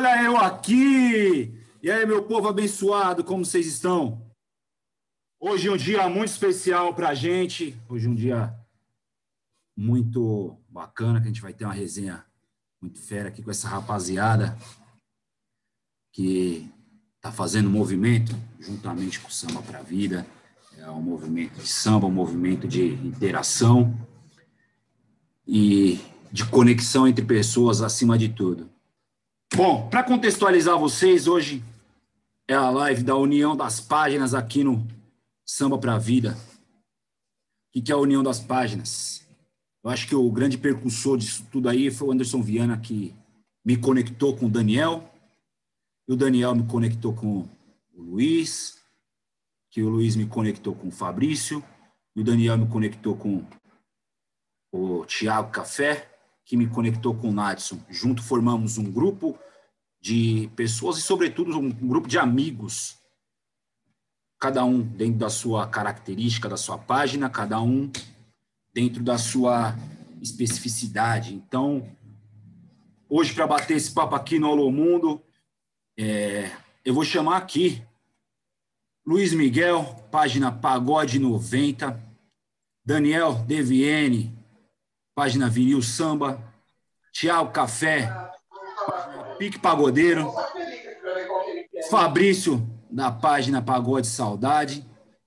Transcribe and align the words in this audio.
Olha 0.00 0.22
eu 0.22 0.34
aqui! 0.38 1.52
E 1.82 1.90
aí, 1.90 2.06
meu 2.06 2.22
povo 2.22 2.48
abençoado, 2.48 3.22
como 3.22 3.44
vocês 3.44 3.66
estão? 3.66 4.32
Hoje 5.38 5.68
é 5.68 5.70
um 5.70 5.76
dia 5.76 6.08
muito 6.08 6.30
especial 6.30 6.94
para 6.94 7.10
a 7.10 7.14
gente. 7.14 7.76
Hoje 7.86 8.06
é 8.06 8.08
um 8.08 8.14
dia 8.14 8.58
muito 9.76 10.56
bacana, 10.70 11.20
que 11.20 11.26
a 11.26 11.28
gente 11.28 11.42
vai 11.42 11.52
ter 11.52 11.66
uma 11.66 11.74
resenha 11.74 12.24
muito 12.80 12.98
fera 12.98 13.28
aqui 13.28 13.42
com 13.42 13.50
essa 13.50 13.68
rapaziada 13.68 14.56
que 16.10 16.66
está 17.16 17.30
fazendo 17.30 17.68
movimento 17.68 18.34
juntamente 18.58 19.20
com 19.20 19.28
o 19.28 19.30
Samba 19.30 19.60
para 19.60 19.80
a 19.80 19.82
Vida. 19.82 20.26
É 20.78 20.90
um 20.90 21.02
movimento 21.02 21.60
de 21.60 21.68
samba, 21.68 22.06
um 22.06 22.10
movimento 22.10 22.66
de 22.66 22.94
interação 23.06 23.94
e 25.46 26.00
de 26.32 26.46
conexão 26.46 27.06
entre 27.06 27.22
pessoas 27.22 27.82
acima 27.82 28.16
de 28.16 28.30
tudo. 28.30 28.79
Bom, 29.56 29.90
para 29.90 30.04
contextualizar 30.04 30.78
vocês, 30.78 31.26
hoje 31.26 31.62
é 32.48 32.54
a 32.54 32.70
live 32.70 33.02
da 33.02 33.16
união 33.16 33.56
das 33.56 33.80
páginas 33.80 34.32
aqui 34.32 34.62
no 34.62 34.86
Samba 35.44 35.76
para 35.76 35.94
a 35.94 35.98
Vida. 35.98 36.38
O 37.74 37.82
que 37.82 37.90
é 37.90 37.94
a 37.94 37.98
união 37.98 38.22
das 38.22 38.38
páginas? 38.38 39.26
Eu 39.82 39.90
acho 39.90 40.06
que 40.06 40.14
o 40.14 40.30
grande 40.30 40.56
percussor 40.56 41.18
disso 41.18 41.44
tudo 41.50 41.68
aí 41.68 41.90
foi 41.90 42.08
o 42.08 42.12
Anderson 42.12 42.40
Viana, 42.40 42.78
que 42.78 43.12
me 43.64 43.76
conectou 43.76 44.36
com 44.36 44.46
o 44.46 44.50
Daniel, 44.50 45.12
e 46.08 46.12
o 46.12 46.16
Daniel 46.16 46.54
me 46.54 46.66
conectou 46.66 47.12
com 47.12 47.40
o 47.40 47.48
Luiz, 47.92 48.78
que 49.68 49.82
o 49.82 49.88
Luiz 49.88 50.14
me 50.14 50.26
conectou 50.26 50.76
com 50.76 50.88
o 50.88 50.92
Fabrício, 50.92 51.62
e 52.14 52.20
o 52.20 52.24
Daniel 52.24 52.56
me 52.56 52.68
conectou 52.68 53.16
com 53.16 53.44
o 54.72 55.04
Tiago 55.06 55.50
Café, 55.50 56.08
que 56.50 56.56
me 56.56 56.66
conectou 56.66 57.14
com 57.14 57.28
o 57.28 57.32
Nadson. 57.32 57.78
Junto 57.88 58.24
formamos 58.24 58.76
um 58.76 58.90
grupo 58.90 59.38
de 60.00 60.50
pessoas 60.56 60.98
e, 60.98 61.00
sobretudo, 61.00 61.56
um 61.56 61.70
grupo 61.70 62.08
de 62.08 62.18
amigos, 62.18 62.98
cada 64.36 64.64
um 64.64 64.82
dentro 64.82 65.20
da 65.20 65.30
sua 65.30 65.68
característica, 65.68 66.48
da 66.48 66.56
sua 66.56 66.76
página, 66.76 67.30
cada 67.30 67.62
um 67.62 67.88
dentro 68.74 69.00
da 69.00 69.16
sua 69.16 69.76
especificidade. 70.20 71.36
Então, 71.36 71.88
hoje, 73.08 73.32
para 73.32 73.46
bater 73.46 73.76
esse 73.76 73.92
papo 73.92 74.16
aqui 74.16 74.36
no 74.36 74.48
Alô 74.48 74.72
Mundo, 74.72 75.22
é, 75.96 76.50
eu 76.84 76.92
vou 76.92 77.04
chamar 77.04 77.36
aqui 77.36 77.80
Luiz 79.06 79.32
Miguel, 79.32 79.84
página 80.10 80.50
Pagode 80.50 81.20
90, 81.20 82.02
Daniel 82.84 83.34
DVN, 83.46 84.39
página 85.20 85.50
Vinil 85.50 85.82
Samba, 85.82 86.42
Tiago 87.12 87.50
Café, 87.50 88.10
página 88.86 89.34
Pique 89.36 89.58
Pagodeiro, 89.58 90.32
Fabrício, 91.90 92.66
da 92.90 93.12
página 93.12 93.60
Pagode 93.60 94.06
Saudade, 94.06 94.82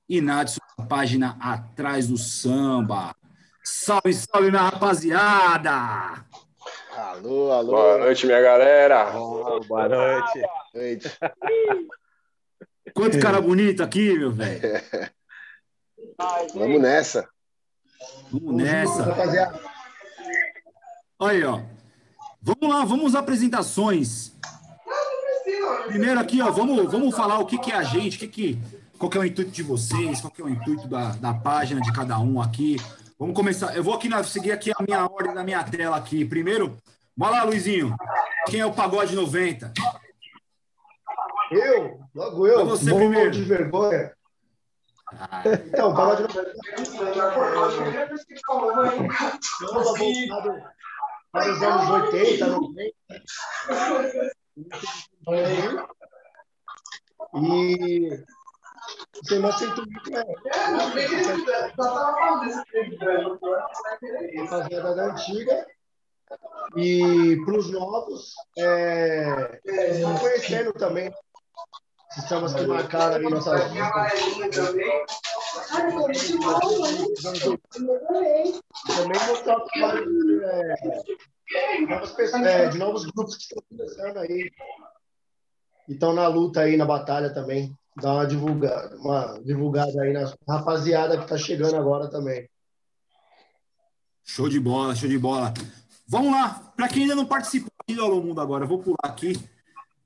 e 0.09 0.19
Nadson, 0.19 0.57
da 0.79 0.85
página 0.85 1.37
Atrás 1.39 2.07
do 2.07 2.17
Samba. 2.17 3.15
Salve, 3.63 4.15
salve, 4.15 4.49
minha 4.49 4.63
rapaziada! 4.63 6.25
Alô, 6.97 7.51
alô. 7.51 7.71
Boa 7.73 7.97
noite, 7.99 8.25
minha 8.25 8.41
galera. 8.41 9.15
Oh, 9.15 9.59
boa 9.59 9.87
noite. 9.87 10.41
noite. 10.73 11.19
Quanto 12.95 13.19
cara 13.19 13.39
bonito 13.39 13.83
aqui, 13.83 14.17
meu 14.17 14.31
velho. 14.31 14.59
Vamos 16.55 16.81
nessa. 16.81 17.29
Vamos 18.31 18.55
nessa. 18.55 19.13
Olha 19.13 19.72
aí, 21.19 21.43
ó. 21.43 21.61
Vamos 22.41 22.75
lá, 22.75 22.83
vamos 22.83 23.15
às 23.15 23.21
apresentações. 23.21 24.33
Primeiro 25.87 26.19
aqui, 26.19 26.41
ó, 26.41 26.51
vamos, 26.51 26.91
vamos 26.91 27.15
falar 27.15 27.39
o 27.39 27.45
que, 27.45 27.57
que 27.57 27.71
é 27.71 27.75
a 27.75 27.83
gente, 27.83 28.17
o 28.17 28.19
que 28.19 28.27
que, 28.27 28.59
qual 28.97 29.09
que 29.09 29.17
é 29.17 29.21
o 29.21 29.25
intuito 29.25 29.51
de 29.51 29.63
vocês, 29.63 30.19
qual 30.19 30.31
que 30.31 30.41
é 30.41 30.45
o 30.45 30.49
intuito 30.49 30.87
da, 30.87 31.11
da 31.11 31.33
página 31.33 31.79
de 31.81 31.91
cada 31.93 32.19
um 32.19 32.41
aqui. 32.41 32.77
Vamos 33.17 33.35
começar. 33.35 33.75
Eu 33.75 33.83
vou 33.83 33.93
aqui 33.93 34.09
na, 34.09 34.23
seguir 34.23 34.51
aqui 34.51 34.71
a 34.71 34.83
minha 34.85 35.05
ordem 35.05 35.33
da 35.33 35.43
minha 35.43 35.63
tela 35.63 35.95
aqui. 35.95 36.25
Primeiro, 36.25 36.77
bora 37.15 37.37
lá, 37.37 37.43
Luizinho. 37.43 37.95
Quem 38.47 38.59
é 38.59 38.65
o 38.65 38.73
Pagode 38.73 39.15
90? 39.15 39.71
Eu? 41.51 42.01
Logo 42.13 42.47
eu. 42.47 42.65
Você 42.65 42.93
primeiro. 42.93 43.31
de 43.31 43.43
vergonha. 43.43 44.11
Ah. 45.13 45.43
Então, 45.45 45.91
o 45.91 45.95
Pagode 45.95 46.23
90 46.23 46.43
para 51.33 51.51
os 51.51 51.61
anos 51.63 51.89
80, 51.89 52.47
90. 52.47 52.93
E 57.35 58.23
você 59.23 59.39
não 59.39 59.49
aceitou 59.49 59.83
muito, 59.83 60.11
né? 60.11 60.23
Fazenda 64.47 64.95
da 64.95 65.05
antiga. 65.05 65.65
E 66.77 67.37
para 67.45 67.57
os 67.57 67.71
novos, 67.71 68.35
é, 68.57 69.59
estão 69.65 70.15
conhecendo 70.19 70.71
também 70.73 71.11
sistemas 72.11 72.53
que 72.53 72.67
marcaram 72.67 73.15
aí 73.15 73.23
nossas 73.23 73.71
vidas. 73.71 74.73
Também 78.87 79.27
mostrar 79.27 79.57
o 79.57 79.65
trabalho 79.65 80.05
de 82.71 82.77
novos 82.77 83.05
grupos 83.05 83.35
que 83.35 83.43
estão 83.43 83.63
começando 83.69 84.17
aí. 84.17 84.51
E 85.87 85.93
estão 85.93 86.13
na 86.13 86.27
luta 86.27 86.61
aí, 86.61 86.77
na 86.77 86.85
batalha 86.85 87.33
também. 87.33 87.75
Dá 88.01 88.13
uma 88.13 88.25
divulgada, 88.25 88.95
uma 88.97 89.39
divulgada 89.43 90.01
aí 90.01 90.13
na 90.13 90.33
rapaziada 90.47 91.17
que 91.17 91.23
está 91.23 91.37
chegando 91.37 91.75
agora 91.75 92.09
também. 92.09 92.49
Show 94.23 94.47
de 94.49 94.59
bola, 94.59 94.95
show 94.95 95.09
de 95.09 95.17
bola. 95.17 95.53
Vamos 96.07 96.31
lá, 96.31 96.71
para 96.75 96.87
quem 96.87 97.03
ainda 97.03 97.15
não 97.15 97.25
participou 97.25 97.71
do 97.87 98.03
Alô 98.03 98.21
Mundo 98.21 98.39
agora, 98.39 98.63
eu 98.63 98.67
vou 98.67 98.79
pular 98.79 98.97
aqui. 99.03 99.33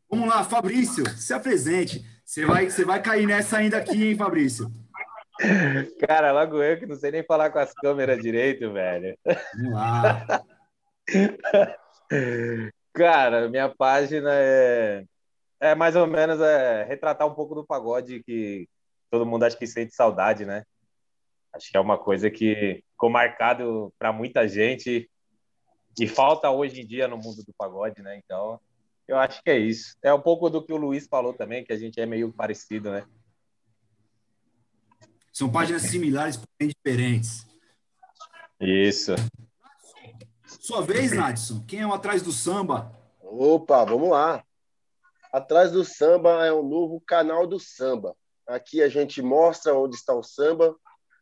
Vamos 0.10 0.28
lá, 0.28 0.44
Fabrício, 0.44 1.08
se 1.18 1.34
apresente. 1.34 2.06
Você 2.26 2.46
vai, 2.46 2.70
você 2.70 2.84
vai 2.84 3.02
cair 3.02 3.26
nessa 3.26 3.58
ainda 3.58 3.78
aqui, 3.78 4.04
hein, 4.04 4.18
Fabrício? 4.18 4.72
Cara, 6.00 6.32
logo 6.32 6.62
eu 6.62 6.80
que 6.80 6.86
não 6.86 6.96
sei 6.96 7.12
nem 7.12 7.24
falar 7.24 7.50
com 7.50 7.60
as 7.60 7.74
câmeras 7.74 8.22
direito, 8.22 8.72
velho. 8.72 9.18
Vamos 9.56 9.74
lá. 9.74 10.26
Cara, 12.94 13.48
minha 13.50 13.70
página 13.70 14.32
é, 14.34 15.04
é 15.60 15.76
mais 15.76 15.96
ou 15.96 16.08
menos 16.08 16.42
é, 16.42 16.84
retratar 16.84 17.28
um 17.28 17.34
pouco 17.34 17.54
do 17.54 17.66
pagode 17.66 18.24
que 18.24 18.68
todo 19.10 19.26
mundo 19.26 19.44
acha 19.44 19.56
que 19.56 19.68
sente 19.68 19.94
saudade, 19.94 20.46
né? 20.46 20.64
Acho 21.54 21.72
que 21.72 21.78
é 21.78 21.80
uma 21.80 21.98
coisa 21.98 22.30
que 22.30 22.84
ficou 22.92 23.10
marcado 23.10 23.94
para 23.98 24.12
muita 24.12 24.48
gente 24.48 25.10
e 26.00 26.08
falta 26.08 26.50
hoje 26.50 26.82
em 26.82 26.86
dia 26.86 27.08
no 27.08 27.18
mundo 27.18 27.44
do 27.44 27.54
pagode, 27.58 28.02
né? 28.02 28.20
Então, 28.24 28.60
eu 29.08 29.18
acho 29.18 29.42
que 29.42 29.50
é 29.50 29.58
isso. 29.58 29.96
É 30.04 30.14
um 30.14 30.22
pouco 30.22 30.50
do 30.50 30.64
que 30.64 30.74
o 30.74 30.78
Luiz 30.78 31.08
falou 31.08 31.34
também, 31.34 31.64
que 31.64 31.74
a 31.74 31.78
gente 31.78 32.00
é 32.00 32.06
meio 32.06 32.32
parecido, 32.32 32.92
né? 32.92 33.06
São 35.38 35.52
páginas 35.52 35.84
similares, 35.84 36.36
porém 36.36 36.74
diferentes. 36.76 37.46
Isso. 38.60 39.14
Sua 40.48 40.82
vez, 40.82 41.12
Nadson. 41.12 41.64
Quem 41.68 41.82
é 41.82 41.86
o 41.86 41.94
Atrás 41.94 42.24
do 42.24 42.32
Samba? 42.32 42.92
Opa, 43.22 43.86
vamos 43.86 44.10
lá. 44.10 44.44
Atrás 45.32 45.72
do 45.72 45.86
Samba 45.86 46.44
é 46.44 46.52
um 46.52 46.68
novo 46.68 47.00
canal 47.02 47.46
do 47.46 47.60
samba. 47.60 48.18
Aqui 48.48 48.82
a 48.82 48.90
gente 48.90 49.22
mostra 49.22 49.76
onde 49.76 49.96
está 49.96 50.12
o 50.16 50.24
samba. 50.24 50.76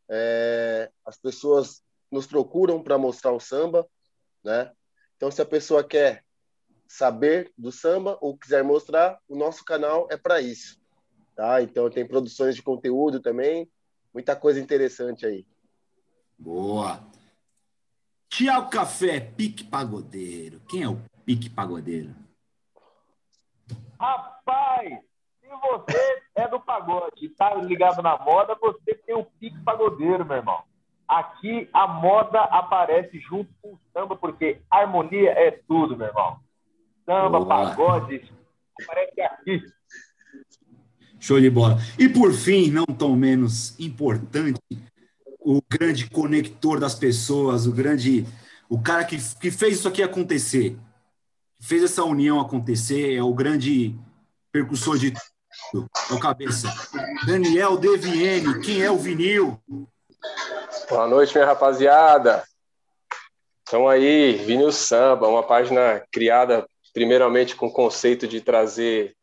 É, 0.10 0.90
as 1.06 1.18
pessoas 1.18 1.84
nos 2.10 2.26
procuram 2.26 2.82
para 2.82 2.98
mostrar 2.98 3.34
o 3.34 3.40
samba, 3.42 3.86
né? 4.42 4.72
Então, 5.18 5.30
se 5.30 5.42
a 5.42 5.46
pessoa 5.46 5.84
quer 5.84 6.24
saber 6.88 7.52
do 7.58 7.70
samba 7.70 8.18
ou 8.22 8.38
quiser 8.38 8.64
mostrar, 8.64 9.20
o 9.28 9.36
nosso 9.36 9.66
canal 9.66 10.08
é 10.10 10.16
para 10.16 10.40
isso. 10.40 10.80
Tá? 11.36 11.62
Então 11.62 11.90
tem 11.90 12.08
produções 12.08 12.56
de 12.56 12.64
conteúdo 12.64 13.20
também, 13.20 13.70
muita 14.16 14.36
coisa 14.36 14.60
interessante 14.60 15.28
aí. 15.28 15.46
Boa. 16.40 17.00
Tiago 18.28 18.72
Café, 18.72 19.20
pique 19.20 19.64
pagodeiro. 19.64 20.60
Quem 20.68 20.82
é 20.82 20.90
o 20.90 21.00
pique 21.24 21.50
pagodeiro? 21.50 22.16
Rapaz, 24.00 24.90
se 25.40 25.48
você 25.48 26.24
é 26.36 26.48
do 26.48 26.60
pagode 26.60 27.26
e 27.26 27.30
tá 27.30 27.54
ligado 27.54 28.02
na 28.02 28.18
moda, 28.18 28.58
você 28.60 28.96
tem 28.96 29.16
o 29.16 29.24
pique 29.24 29.62
pagodeiro, 29.64 30.26
meu 30.26 30.38
irmão. 30.38 30.64
Aqui 31.08 31.70
a 31.72 31.88
moda 31.88 32.42
aparece 32.46 33.20
junto 33.20 33.54
com 33.62 33.74
o 33.74 33.80
samba, 33.94 34.16
porque 34.16 34.60
harmonia 34.72 35.32
é 35.32 35.52
tudo, 35.52 35.96
meu 35.96 36.08
irmão 36.08 36.44
samba, 37.06 37.40
Boa. 37.40 37.48
pagode, 37.48 38.30
parece 38.86 39.22
aqui. 39.22 39.64
Show 41.26 41.42
de 41.42 41.50
bola. 41.50 41.80
E 41.98 42.08
por 42.08 42.32
fim, 42.32 42.70
não 42.70 42.86
tão 42.86 43.16
menos 43.16 43.74
importante, 43.80 44.62
o 45.40 45.60
grande 45.68 46.08
conector 46.08 46.80
das 46.80 46.94
pessoas, 46.94 47.66
o 47.66 47.72
grande, 47.72 48.28
o 48.70 48.80
cara 48.80 49.04
que, 49.04 49.18
que 49.40 49.50
fez 49.50 49.80
isso 49.80 49.88
aqui 49.88 50.04
acontecer. 50.04 50.78
fez 51.60 51.82
essa 51.82 52.04
união 52.04 52.40
acontecer, 52.40 53.16
é 53.16 53.24
o 53.24 53.34
grande 53.34 53.96
percussor 54.52 55.00
de 55.00 55.16
tudo, 55.72 55.90
é 56.12 56.14
o 56.14 56.20
cabeça. 56.20 56.72
Daniel 57.26 57.76
Deviene, 57.76 58.62
quem 58.62 58.84
é 58.84 58.92
o 58.92 58.98
vinil? 58.98 59.60
Boa 60.88 61.08
noite, 61.08 61.34
minha 61.34 61.48
rapaziada. 61.48 62.44
Então 63.64 63.90
aí, 63.90 64.34
Vinil 64.46 64.72
Samba, 64.72 65.28
uma 65.28 65.42
página 65.42 66.04
criada 66.12 66.70
primeiramente 66.94 67.56
com 67.56 67.66
o 67.66 67.74
conceito 67.74 68.28
de 68.28 68.42
trazer 68.42 69.16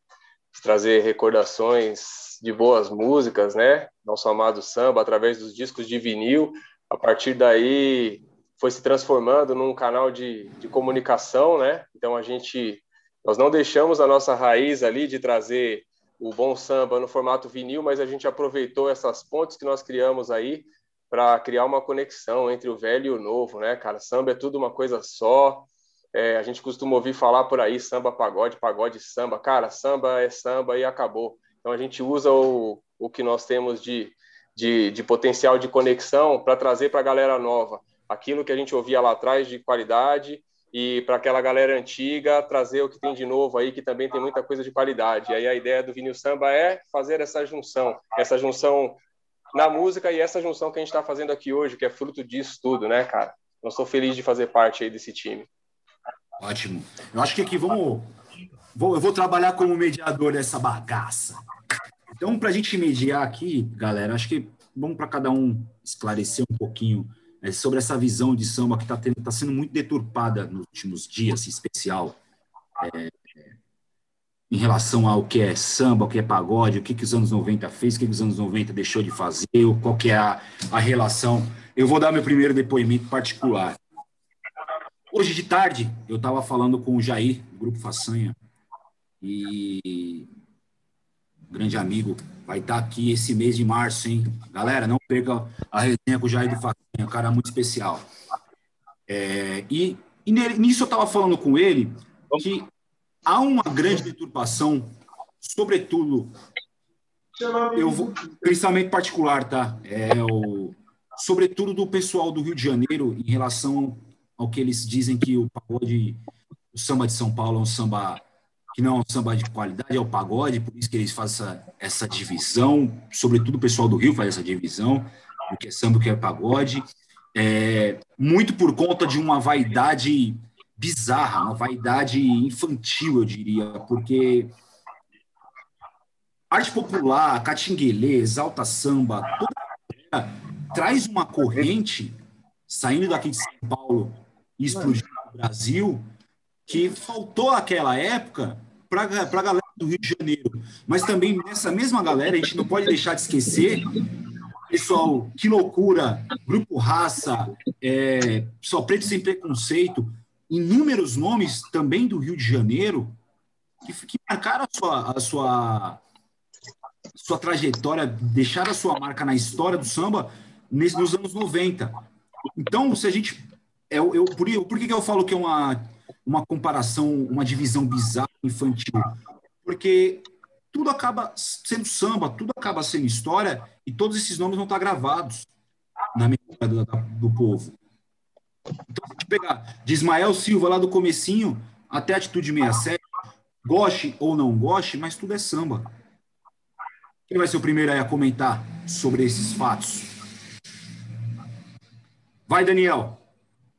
trazer 0.60 1.02
recordações 1.02 2.38
de 2.42 2.52
boas 2.52 2.90
músicas, 2.90 3.54
né? 3.54 3.88
Nosso 4.04 4.28
amado 4.28 4.60
samba 4.60 5.00
através 5.00 5.38
dos 5.38 5.54
discos 5.54 5.86
de 5.86 5.98
vinil. 5.98 6.52
A 6.90 6.96
partir 6.96 7.34
daí 7.34 8.22
foi 8.60 8.70
se 8.70 8.82
transformando 8.82 9.54
num 9.54 9.74
canal 9.74 10.10
de, 10.10 10.48
de 10.58 10.68
comunicação, 10.68 11.58
né? 11.58 11.84
Então 11.94 12.16
a 12.16 12.22
gente 12.22 12.82
nós 13.24 13.38
não 13.38 13.50
deixamos 13.50 14.00
a 14.00 14.06
nossa 14.06 14.34
raiz 14.34 14.82
ali 14.82 15.06
de 15.06 15.20
trazer 15.20 15.84
o 16.18 16.30
bom 16.30 16.56
samba 16.56 16.98
no 16.98 17.06
formato 17.06 17.48
vinil, 17.48 17.82
mas 17.82 18.00
a 18.00 18.06
gente 18.06 18.26
aproveitou 18.26 18.90
essas 18.90 19.22
pontes 19.22 19.56
que 19.56 19.64
nós 19.64 19.82
criamos 19.82 20.30
aí 20.30 20.64
para 21.08 21.38
criar 21.38 21.64
uma 21.64 21.80
conexão 21.80 22.50
entre 22.50 22.68
o 22.68 22.76
velho 22.76 23.06
e 23.06 23.10
o 23.10 23.20
novo, 23.20 23.60
né, 23.60 23.76
cara? 23.76 23.98
Samba 23.98 24.32
é 24.32 24.34
tudo 24.34 24.56
uma 24.56 24.70
coisa 24.70 25.00
só. 25.02 25.64
É, 26.14 26.36
a 26.36 26.42
gente 26.42 26.60
costuma 26.60 26.94
ouvir 26.96 27.14
falar 27.14 27.44
por 27.44 27.60
aí 27.60 27.80
samba, 27.80 28.12
pagode, 28.12 28.56
pagode, 28.56 29.00
samba. 29.00 29.38
Cara, 29.38 29.70
samba 29.70 30.20
é 30.20 30.28
samba 30.28 30.78
e 30.78 30.84
acabou. 30.84 31.38
Então 31.60 31.72
a 31.72 31.76
gente 31.76 32.02
usa 32.02 32.30
o, 32.30 32.82
o 32.98 33.08
que 33.08 33.22
nós 33.22 33.46
temos 33.46 33.82
de, 33.82 34.12
de, 34.54 34.90
de 34.90 35.02
potencial 35.02 35.58
de 35.58 35.68
conexão 35.68 36.42
para 36.42 36.56
trazer 36.56 36.90
para 36.90 37.00
a 37.00 37.04
galera 37.04 37.38
nova 37.38 37.80
aquilo 38.08 38.44
que 38.44 38.52
a 38.52 38.56
gente 38.56 38.74
ouvia 38.74 39.00
lá 39.00 39.12
atrás 39.12 39.48
de 39.48 39.58
qualidade 39.58 40.42
e 40.72 41.02
para 41.02 41.16
aquela 41.16 41.40
galera 41.40 41.78
antiga 41.78 42.42
trazer 42.42 42.82
o 42.82 42.88
que 42.88 42.98
tem 42.98 43.14
de 43.14 43.26
novo 43.26 43.58
aí, 43.58 43.72
que 43.72 43.82
também 43.82 44.08
tem 44.08 44.20
muita 44.20 44.42
coisa 44.42 44.62
de 44.62 44.70
qualidade. 44.70 45.30
E 45.30 45.34
aí 45.34 45.46
a 45.46 45.54
ideia 45.54 45.82
do 45.82 45.92
vinil 45.92 46.14
samba 46.14 46.50
é 46.50 46.80
fazer 46.90 47.20
essa 47.20 47.44
junção, 47.44 47.98
essa 48.18 48.38
junção 48.38 48.96
na 49.54 49.68
música 49.68 50.10
e 50.10 50.20
essa 50.20 50.40
junção 50.40 50.70
que 50.72 50.78
a 50.78 50.80
gente 50.80 50.88
está 50.88 51.02
fazendo 51.02 51.30
aqui 51.30 51.52
hoje, 51.52 51.76
que 51.76 51.84
é 51.84 51.90
fruto 51.90 52.24
disso 52.24 52.58
tudo, 52.62 52.88
né, 52.88 53.04
cara? 53.04 53.34
Eu 53.62 53.70
sou 53.70 53.84
feliz 53.84 54.16
de 54.16 54.22
fazer 54.22 54.48
parte 54.48 54.82
aí 54.82 54.90
desse 54.90 55.12
time. 55.12 55.46
Ótimo. 56.42 56.82
Eu 57.14 57.22
acho 57.22 57.36
que 57.36 57.42
aqui 57.42 57.56
vamos. 57.56 58.02
Vou, 58.74 58.94
eu 58.94 59.00
vou 59.00 59.12
trabalhar 59.12 59.52
como 59.52 59.76
mediador 59.76 60.32
dessa 60.32 60.58
bagaça. 60.58 61.38
Então, 62.16 62.36
para 62.36 62.48
a 62.48 62.52
gente 62.52 62.76
mediar 62.76 63.22
aqui, 63.22 63.62
galera, 63.76 64.14
acho 64.14 64.28
que 64.28 64.48
vamos 64.74 64.96
para 64.96 65.06
cada 65.06 65.30
um 65.30 65.64
esclarecer 65.84 66.44
um 66.50 66.56
pouquinho 66.56 67.08
é, 67.40 67.52
sobre 67.52 67.78
essa 67.78 67.96
visão 67.96 68.34
de 68.34 68.44
samba 68.44 68.76
que 68.76 68.82
está 68.82 68.96
tá 68.96 69.30
sendo 69.30 69.52
muito 69.52 69.72
deturpada 69.72 70.44
nos 70.44 70.66
últimos 70.66 71.06
dias, 71.06 71.46
em 71.46 71.50
especial. 71.50 72.16
É, 72.92 73.08
em 74.50 74.56
relação 74.56 75.08
ao 75.08 75.24
que 75.24 75.40
é 75.40 75.54
samba, 75.54 76.04
o 76.04 76.08
que 76.08 76.18
é 76.18 76.22
pagode, 76.22 76.78
o 76.78 76.82
que, 76.82 76.92
que 76.92 77.04
os 77.04 77.14
anos 77.14 77.30
90 77.30 77.70
fez, 77.70 77.94
o 77.94 78.00
que, 78.00 78.06
que 78.06 78.12
os 78.12 78.20
anos 78.20 78.38
90 78.38 78.72
deixou 78.72 79.02
de 79.02 79.10
fazer, 79.10 79.46
qual 79.80 79.96
que 79.96 80.10
é 80.10 80.16
a, 80.16 80.42
a 80.72 80.78
relação. 80.80 81.46
Eu 81.76 81.86
vou 81.86 82.00
dar 82.00 82.10
meu 82.10 82.22
primeiro 82.22 82.52
depoimento 82.52 83.06
particular. 83.08 83.76
Hoje 85.14 85.34
de 85.34 85.42
tarde, 85.42 85.90
eu 86.08 86.16
estava 86.16 86.42
falando 86.42 86.78
com 86.78 86.96
o 86.96 87.02
Jair, 87.02 87.42
do 87.52 87.58
Grupo 87.58 87.78
Façanha, 87.78 88.34
e 89.20 90.26
grande 91.50 91.76
amigo, 91.76 92.16
vai 92.46 92.60
estar 92.60 92.80
tá 92.80 92.86
aqui 92.86 93.12
esse 93.12 93.34
mês 93.34 93.54
de 93.54 93.62
março, 93.62 94.08
hein? 94.08 94.24
Galera, 94.50 94.86
não 94.86 94.96
perca 95.06 95.46
a 95.70 95.80
resenha 95.80 96.18
com 96.18 96.24
o 96.24 96.28
Jair 96.30 96.48
do 96.48 96.54
Façanha, 96.54 97.06
um 97.06 97.06
cara 97.06 97.30
muito 97.30 97.44
especial. 97.44 98.00
É, 99.06 99.66
e, 99.70 99.98
e 100.24 100.32
nisso 100.32 100.84
eu 100.84 100.86
estava 100.86 101.06
falando 101.06 101.36
com 101.36 101.58
ele 101.58 101.92
que 102.40 102.64
há 103.22 103.38
uma 103.38 103.64
grande 103.64 104.02
deturpação, 104.02 104.88
sobretudo, 105.38 106.32
eu 107.76 107.90
vou, 107.90 108.14
pensamento 108.40 108.88
particular, 108.88 109.44
tá? 109.44 109.78
É 109.84 110.14
o, 110.24 110.74
sobretudo 111.18 111.74
do 111.74 111.86
pessoal 111.86 112.32
do 112.32 112.40
Rio 112.40 112.54
de 112.54 112.64
Janeiro 112.64 113.14
em 113.22 113.30
relação 113.30 113.98
ao 114.36 114.48
que 114.48 114.60
eles 114.60 114.86
dizem 114.86 115.16
que 115.16 115.36
o 115.36 115.48
pagode, 115.50 116.16
o 116.72 116.78
samba 116.78 117.06
de 117.06 117.12
São 117.12 117.32
Paulo 117.32 117.58
é 117.58 117.62
um 117.62 117.66
samba 117.66 118.20
que 118.74 118.80
não 118.80 118.96
é 118.96 119.00
um 119.00 119.04
samba 119.06 119.36
de 119.36 119.44
qualidade, 119.50 119.96
é 119.96 120.00
o 120.00 120.06
pagode, 120.06 120.58
por 120.60 120.74
isso 120.76 120.88
que 120.88 120.96
eles 120.96 121.10
fazem 121.10 121.46
essa, 121.46 121.74
essa 121.78 122.08
divisão, 122.08 123.02
sobretudo 123.12 123.56
o 123.56 123.60
pessoal 123.60 123.86
do 123.86 123.96
Rio 123.96 124.14
faz 124.14 124.30
essa 124.30 124.42
divisão, 124.42 125.04
o 125.50 125.56
que 125.56 125.68
é 125.68 125.70
samba, 125.70 125.98
o 125.98 126.00
que 126.00 126.08
é 126.08 126.16
pagode, 126.16 126.82
é, 127.36 128.00
muito 128.18 128.54
por 128.54 128.74
conta 128.74 129.06
de 129.06 129.18
uma 129.18 129.38
vaidade 129.38 130.34
bizarra, 130.76 131.42
uma 131.42 131.54
vaidade 131.54 132.20
infantil, 132.20 133.18
eu 133.18 133.24
diria, 133.24 133.66
porque 133.80 134.48
arte 136.50 136.70
popular, 136.70 137.42
catinguelê, 137.42 138.16
exalta 138.16 138.64
samba, 138.64 139.22
toda 139.38 140.42
traz 140.74 141.06
uma 141.06 141.24
corrente 141.24 142.14
saindo 142.66 143.08
daqui 143.08 143.30
de 143.30 143.36
São 143.36 143.68
Paulo 143.68 144.12
e 144.58 144.66
explodindo 144.66 145.08
no 145.26 145.38
Brasil 145.38 146.04
que 146.66 146.90
faltou 146.90 147.50
aquela 147.50 147.96
época 147.96 148.58
para 148.88 149.02
a 149.02 149.42
galera 149.42 149.60
do 149.76 149.86
Rio 149.86 149.98
de 149.98 150.14
Janeiro. 150.18 150.62
Mas 150.86 151.02
também 151.02 151.36
nessa 151.44 151.72
mesma 151.72 152.02
galera, 152.02 152.36
a 152.36 152.38
gente 152.38 152.56
não 152.56 152.64
pode 152.64 152.86
deixar 152.86 153.14
de 153.14 153.22
esquecer 153.22 153.82
pessoal, 154.72 155.30
que 155.36 155.50
loucura, 155.50 156.26
Grupo 156.46 156.78
Raça, 156.78 157.54
é, 157.82 158.46
Só 158.62 158.80
Preto 158.80 159.04
Sem 159.04 159.20
Preconceito, 159.20 160.10
inúmeros 160.48 161.14
nomes 161.14 161.60
também 161.70 162.08
do 162.08 162.18
Rio 162.18 162.34
de 162.34 162.42
Janeiro 162.42 163.14
que, 163.84 163.92
que 164.06 164.18
marcaram 164.28 164.64
a 164.64 164.68
sua, 164.70 165.12
a 165.12 165.20
sua, 165.20 166.00
sua 167.14 167.38
trajetória, 167.38 168.06
deixaram 168.06 168.70
a 168.70 168.74
sua 168.74 168.98
marca 168.98 169.24
na 169.26 169.34
história 169.34 169.76
do 169.76 169.84
samba 169.84 170.30
nos 170.70 171.14
anos 171.14 171.34
90. 171.34 171.92
Então, 172.56 172.94
se 172.96 173.06
a 173.06 173.10
gente. 173.10 173.51
Eu, 173.92 174.14
eu, 174.14 174.24
por, 174.24 174.48
por 174.64 174.78
que, 174.78 174.86
que 174.86 174.92
eu 174.92 175.02
falo 175.02 175.24
que 175.24 175.34
é 175.34 175.36
uma, 175.36 175.80
uma 176.24 176.46
comparação, 176.46 177.12
uma 177.26 177.44
divisão 177.44 177.86
bizarra 177.86 178.28
infantil? 178.42 178.92
Porque 179.62 180.22
tudo 180.72 180.88
acaba 180.88 181.32
sendo 181.36 181.84
samba, 181.84 182.30
tudo 182.30 182.50
acaba 182.56 182.82
sendo 182.82 183.04
história, 183.04 183.62
e 183.86 183.92
todos 183.92 184.16
esses 184.16 184.38
nomes 184.38 184.56
vão 184.56 184.64
estar 184.64 184.78
gravados 184.78 185.46
na 186.16 186.28
memória 186.28 186.68
do, 186.68 186.84
do 187.18 187.30
povo. 187.30 187.74
Então, 188.88 189.04
se 189.20 189.26
pegar 189.26 189.82
de 189.84 189.92
Ismael 189.92 190.32
Silva 190.32 190.70
lá 190.70 190.78
do 190.78 190.88
comecinho 190.88 191.60
até 191.88 192.14
a 192.14 192.16
Atitude 192.16 192.50
67, 192.50 193.02
goste 193.66 194.16
ou 194.18 194.34
não 194.34 194.56
goste, 194.56 194.96
mas 194.96 195.16
tudo 195.16 195.34
é 195.34 195.38
samba. 195.38 195.84
Quem 197.26 197.36
vai 197.36 197.46
ser 197.46 197.58
o 197.58 197.60
primeiro 197.60 197.92
a 197.92 198.04
comentar 198.04 198.64
sobre 198.86 199.24
esses 199.24 199.52
fatos? 199.52 200.02
Vai, 202.46 202.64
Daniel. 202.64 203.21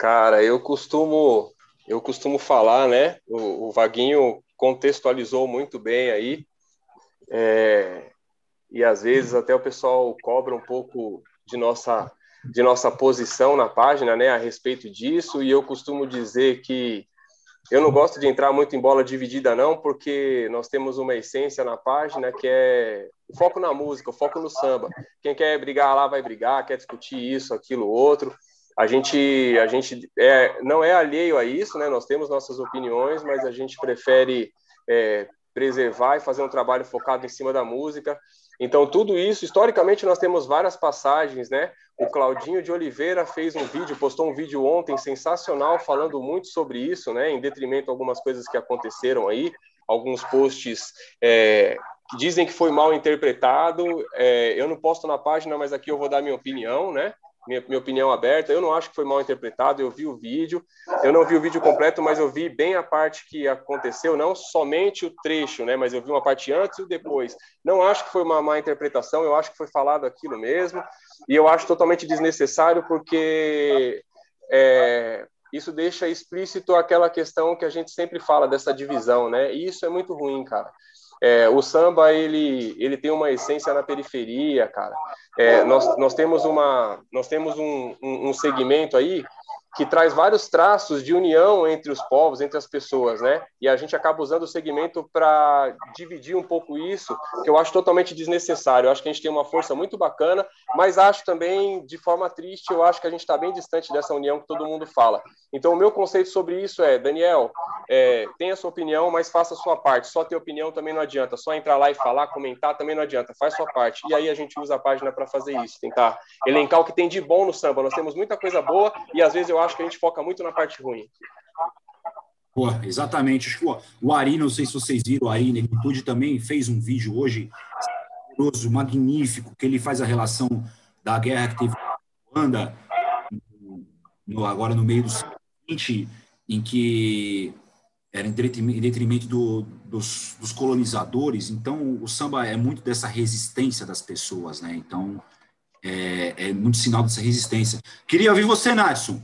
Cara, 0.04 0.44
eu 0.44 0.60
costumo 0.60 1.50
eu 1.88 2.02
costumo 2.02 2.38
falar, 2.38 2.90
né? 2.90 3.20
O, 3.26 3.70
o 3.70 3.72
Vaguinho 3.72 4.44
contextualizou 4.58 5.48
muito 5.48 5.80
bem 5.80 6.12
aí. 6.12 6.46
É, 7.32 8.12
e 8.70 8.84
às 8.84 9.04
vezes 9.04 9.34
até 9.34 9.56
o 9.56 9.62
pessoal 9.62 10.14
cobra 10.22 10.54
um 10.54 10.60
pouco 10.60 11.24
de 11.48 11.56
nossa 11.56 12.12
de 12.44 12.62
nossa 12.62 12.92
posição 12.92 13.56
na 13.56 13.70
página, 13.70 14.14
né, 14.18 14.28
a 14.28 14.36
respeito 14.36 14.90
disso, 14.90 15.42
e 15.42 15.50
eu 15.50 15.64
costumo 15.64 16.06
dizer 16.06 16.60
que 16.60 17.08
eu 17.72 17.80
não 17.80 17.90
gosto 17.90 18.20
de 18.20 18.28
entrar 18.28 18.52
muito 18.52 18.76
em 18.76 18.82
bola 18.82 19.06
dividida, 19.06 19.56
não, 19.56 19.78
porque 19.78 20.50
nós 20.52 20.68
temos 20.68 20.98
uma 20.98 21.16
essência 21.16 21.64
na 21.64 21.78
página 21.78 22.30
que 22.34 22.46
é 22.46 23.10
o 23.30 23.38
foco 23.38 23.58
na 23.58 23.74
música, 23.74 24.10
o 24.10 24.14
foco 24.14 24.42
no 24.42 24.50
samba. 24.50 24.90
Quem 25.22 25.34
quer 25.34 25.58
brigar 25.60 25.96
lá 25.96 26.08
vai 26.08 26.22
brigar, 26.22 26.66
quer 26.66 26.76
discutir 26.76 27.18
isso, 27.18 27.54
aquilo, 27.54 27.88
outro. 27.88 28.36
A 28.78 28.88
gente, 28.88 29.58
a 29.60 29.68
gente 29.68 30.10
é, 30.18 30.62
não 30.62 30.84
é 30.84 30.94
alheio 30.94 31.38
a 31.38 31.44
isso, 31.44 31.78
né? 31.78 31.90
Nós 31.90 32.06
temos 32.06 32.30
nossas 32.30 32.60
opiniões, 32.60 33.24
mas 33.24 33.46
a 33.46 33.52
gente 33.52 33.78
prefere 33.78 34.52
é, 34.90 35.28
preservar 35.54 36.18
e 36.18 36.22
fazer 36.22 36.42
um 36.42 36.50
trabalho 36.50 36.84
focado 36.84 37.26
em 37.26 37.30
cima 37.30 37.54
da 37.54 37.64
música. 37.64 38.20
Então, 38.60 38.88
tudo 38.88 39.18
isso, 39.18 39.46
historicamente, 39.46 40.06
nós 40.06 40.18
temos 40.18 40.46
várias 40.46 40.76
passagens, 40.76 41.50
né? 41.50 41.72
O 41.98 42.08
Claudinho 42.08 42.62
de 42.62 42.72
Oliveira 42.72 43.26
fez 43.26 43.56
um 43.56 43.66
vídeo, 43.66 43.96
postou 43.96 44.30
um 44.30 44.36
vídeo 44.36 44.66
ontem 44.66 44.98
sensacional, 44.98 45.80
falando 45.80 46.22
muito 46.22 46.48
sobre 46.48 46.80
isso, 46.80 47.14
né? 47.14 47.30
Em 47.30 47.42
detrimento 47.42 47.86
de 47.86 47.92
algumas 47.92 48.20
coisas 48.20 48.48
que 48.48 48.58
aconteceram 48.58 49.28
aí, 49.28 49.52
alguns 49.88 50.24
posts 50.24 50.92
é, 51.22 51.78
dizem 52.18 52.46
que 52.46 52.54
foi 52.54 52.72
mal 52.72 52.94
interpretado. 52.94 53.86
É, 54.16 54.60
eu 54.60 54.68
não 54.68 54.76
posto 54.76 55.08
na 55.08 55.18
página, 55.18 55.58
mas 55.58 55.74
aqui 55.74 55.92
eu 55.92 55.98
vou 55.98 56.10
dar 56.10 56.22
minha 56.22 56.36
opinião, 56.36 56.92
né? 56.92 57.14
Minha, 57.48 57.64
minha 57.68 57.80
opinião 57.80 58.12
aberta. 58.12 58.52
Eu 58.52 58.62
não 58.62 58.74
acho 58.74 58.90
que 58.90 58.96
foi 58.96 59.06
mal 59.06 59.22
interpretado, 59.22 59.82
eu 59.82 59.90
vi 59.90 60.06
o 60.06 60.18
vídeo. 60.18 60.64
Eu 61.04 61.12
não 61.12 61.26
vi 61.26 61.36
o 61.36 61.42
vídeo 61.42 61.62
completo, 61.62 62.02
mas 62.02 62.20
eu 62.20 62.30
vi 62.30 62.50
bem 62.50 62.76
a 62.76 62.84
parte 62.84 63.28
que 63.28 63.48
aconteceu, 63.48 64.16
não 64.18 64.36
somente 64.36 65.06
o 65.06 65.14
trecho, 65.24 65.66
né? 65.66 65.76
Mas 65.76 65.94
eu 65.94 66.02
vi 66.02 66.10
uma 66.10 66.24
parte 66.24 66.52
antes 66.52 66.80
e 66.80 66.88
depois. 66.88 67.36
Não 67.64 67.82
acho 67.82 68.06
que 68.06 68.12
foi 68.12 68.24
uma 68.24 68.42
má 68.42 68.60
interpretação, 68.60 69.24
eu 69.24 69.36
acho 69.36 69.52
que 69.52 69.58
foi 69.58 69.68
falado 69.68 70.06
aquilo 70.06 70.38
mesmo. 70.38 70.84
E 71.28 71.36
eu 71.36 71.48
acho 71.48 71.68
totalmente 71.68 72.08
desnecessário, 72.08 72.84
porque 72.88 74.04
é, 74.52 75.28
isso 75.54 75.72
deixa 75.72 76.08
explícito 76.08 76.76
aquela 76.76 77.10
questão 77.10 77.56
que 77.56 77.64
a 77.64 77.70
gente 77.70 77.92
sempre 77.92 78.20
fala 78.20 78.48
dessa 78.48 78.74
divisão, 78.74 79.30
né? 79.30 79.54
E 79.54 79.66
isso 79.66 79.86
é 79.86 79.90
muito 79.90 80.14
ruim, 80.14 80.44
cara. 80.44 80.72
É, 81.24 81.48
o 81.48 81.62
samba 81.62 82.12
ele, 82.12 82.76
ele 82.78 82.98
tem 82.98 83.10
uma 83.10 83.32
essência 83.32 83.74
na 83.74 83.82
periferia, 83.82 84.68
cara. 84.68 84.94
É, 85.40 85.64
nós, 85.64 85.98
nós 85.98 86.14
temos 86.14 86.44
uma 86.44 87.00
nós 87.14 87.30
temos 87.30 87.58
um, 87.58 87.96
um, 88.04 88.30
um 88.30 88.34
segmento 88.34 88.98
aí 88.98 89.24
que 89.76 89.86
traz 89.86 90.14
vários 90.14 90.48
traços 90.48 91.04
de 91.04 91.14
união 91.14 91.68
entre 91.68 91.92
os 91.92 92.02
povos, 92.04 92.42
entre 92.42 92.58
as 92.58 92.68
pessoas, 92.68 93.22
né? 93.22 93.42
E 93.60 93.68
a 93.68 93.76
gente 93.76 93.96
acaba 93.96 94.22
usando 94.22 94.44
o 94.44 94.48
segmento 94.48 95.10
para 95.12 95.76
dividir 95.96 96.36
um 96.36 96.44
pouco 96.44 96.78
isso, 96.78 97.18
que 97.44 97.50
eu 97.50 97.58
acho 97.58 97.74
totalmente 97.74 98.14
desnecessário. 98.14 98.88
Eu 98.88 98.92
acho 98.92 99.02
que 99.02 99.10
a 99.10 99.12
gente 99.14 99.22
tem 99.22 99.32
uma 99.32 99.46
força 99.46 99.74
muito 99.74 99.98
bacana, 99.98 100.46
mas 100.76 100.98
acho 100.98 101.24
também, 101.26 101.86
de 101.86 101.98
forma 101.98 102.30
triste, 102.30 102.72
eu 102.72 102.84
acho 102.84 103.02
que 103.02 103.08
a 103.08 103.10
gente 103.10 103.22
está 103.22 103.38
bem 103.38 103.52
distante 103.52 103.92
dessa 103.92 104.14
união 104.14 104.40
que 104.40 104.48
todo 104.48 104.66
mundo 104.66 104.86
fala. 104.86 105.22
Então, 105.52 105.74
o 105.74 105.76
meu 105.76 105.92
conceito 105.92 106.30
sobre 106.30 106.62
isso 106.62 106.84
é, 106.84 106.98
Daniel, 106.98 107.52
é, 107.90 108.26
tenha 108.38 108.56
sua 108.56 108.70
opinião, 108.70 109.10
mas 109.12 109.30
faça 109.30 109.54
a 109.54 109.58
sua 109.58 109.78
parte. 109.78 110.08
Só 110.08 110.24
ter 110.24 110.36
opinião 110.36 110.72
também 110.72 110.94
não 110.94 111.02
adianta. 111.02 111.38
Só 111.38 111.54
entrar 111.54 111.78
lá 111.78 111.90
e 111.90 111.96
falar, 111.96 112.28
comentar 112.28 112.78
também 112.78 112.96
não 112.96 113.04
adianta. 113.04 113.34
Faz 113.40 113.56
sua 113.56 113.66
parte. 113.68 114.02
E 114.10 114.14
aí 114.14 114.30
a 114.30 114.36
gente 114.36 114.60
usa 114.60 114.76
a 114.76 114.80
página 114.80 115.12
para 115.12 115.28
fazer 115.28 115.56
isso, 115.62 115.80
tentar 115.80 116.20
elencar 116.46 116.80
o 116.80 116.86
que 116.86 116.94
tem 116.94 117.08
de 117.08 117.22
bom 117.22 117.46
no 117.46 117.54
samba. 117.54 117.84
Nós 117.84 117.94
temos 117.94 118.16
muita 118.16 118.38
coisa 118.38 118.62
boa 118.62 118.94
e 119.14 119.22
às 119.22 119.34
vezes 119.34 119.50
eu 119.50 119.60
acho 119.64 119.76
que 119.76 119.84
a 119.84 119.86
gente 119.86 119.98
foca 119.98 120.22
muito 120.22 120.44
na 120.44 120.52
parte 120.52 120.82
ruim. 120.82 121.10
Pô, 122.54 122.70
exatamente. 122.84 123.58
O 124.02 124.14
Ari, 124.14 124.38
não 124.38 124.50
sei 124.50 124.66
se 124.66 124.74
vocês 124.74 125.02
viram 125.06 125.30
aí, 125.30 125.52
Negritude 125.52 126.04
também 126.04 126.40
fez 126.40 126.70
um 126.70 126.80
vídeo 126.80 127.18
hoje 127.18 127.50
magnífico, 128.70 129.56
que 129.56 129.66
ele 129.66 129.80
faz 129.80 130.02
a 130.02 130.06
relação 130.06 130.48
da 131.04 131.18
guerra 131.18 131.50
que 131.50 131.58
teve 131.58 131.74
na 131.74 131.98
Ruanda, 132.32 132.78
no, 134.28 134.46
agora 134.46 134.76
no 134.76 134.84
meio 134.84 135.04
do 135.04 135.10
seguinte, 135.10 136.08
em 136.48 136.62
que 136.62 137.54
era 138.12 138.28
em 138.28 138.32
detrimento 138.32 139.28
do, 139.28 139.64
dos, 139.86 140.36
dos, 140.40 140.52
colonizadores. 140.52 141.50
Então, 141.50 141.98
o 142.02 142.08
samba 142.08 142.46
é 142.46 142.56
muito 142.56 142.84
dessa 142.84 143.08
resistência 143.08 143.86
das 143.86 144.02
pessoas, 144.02 144.62
né? 144.62 144.76
Então, 144.76 145.22
é, 145.84 146.50
é 146.50 146.54
muito 146.54 146.78
sinal 146.78 147.02
dessa 147.02 147.22
resistência. 147.22 147.80
Queria 148.08 148.30
ouvir 148.30 148.44
você, 148.44 148.76
Nadson. 148.76 149.20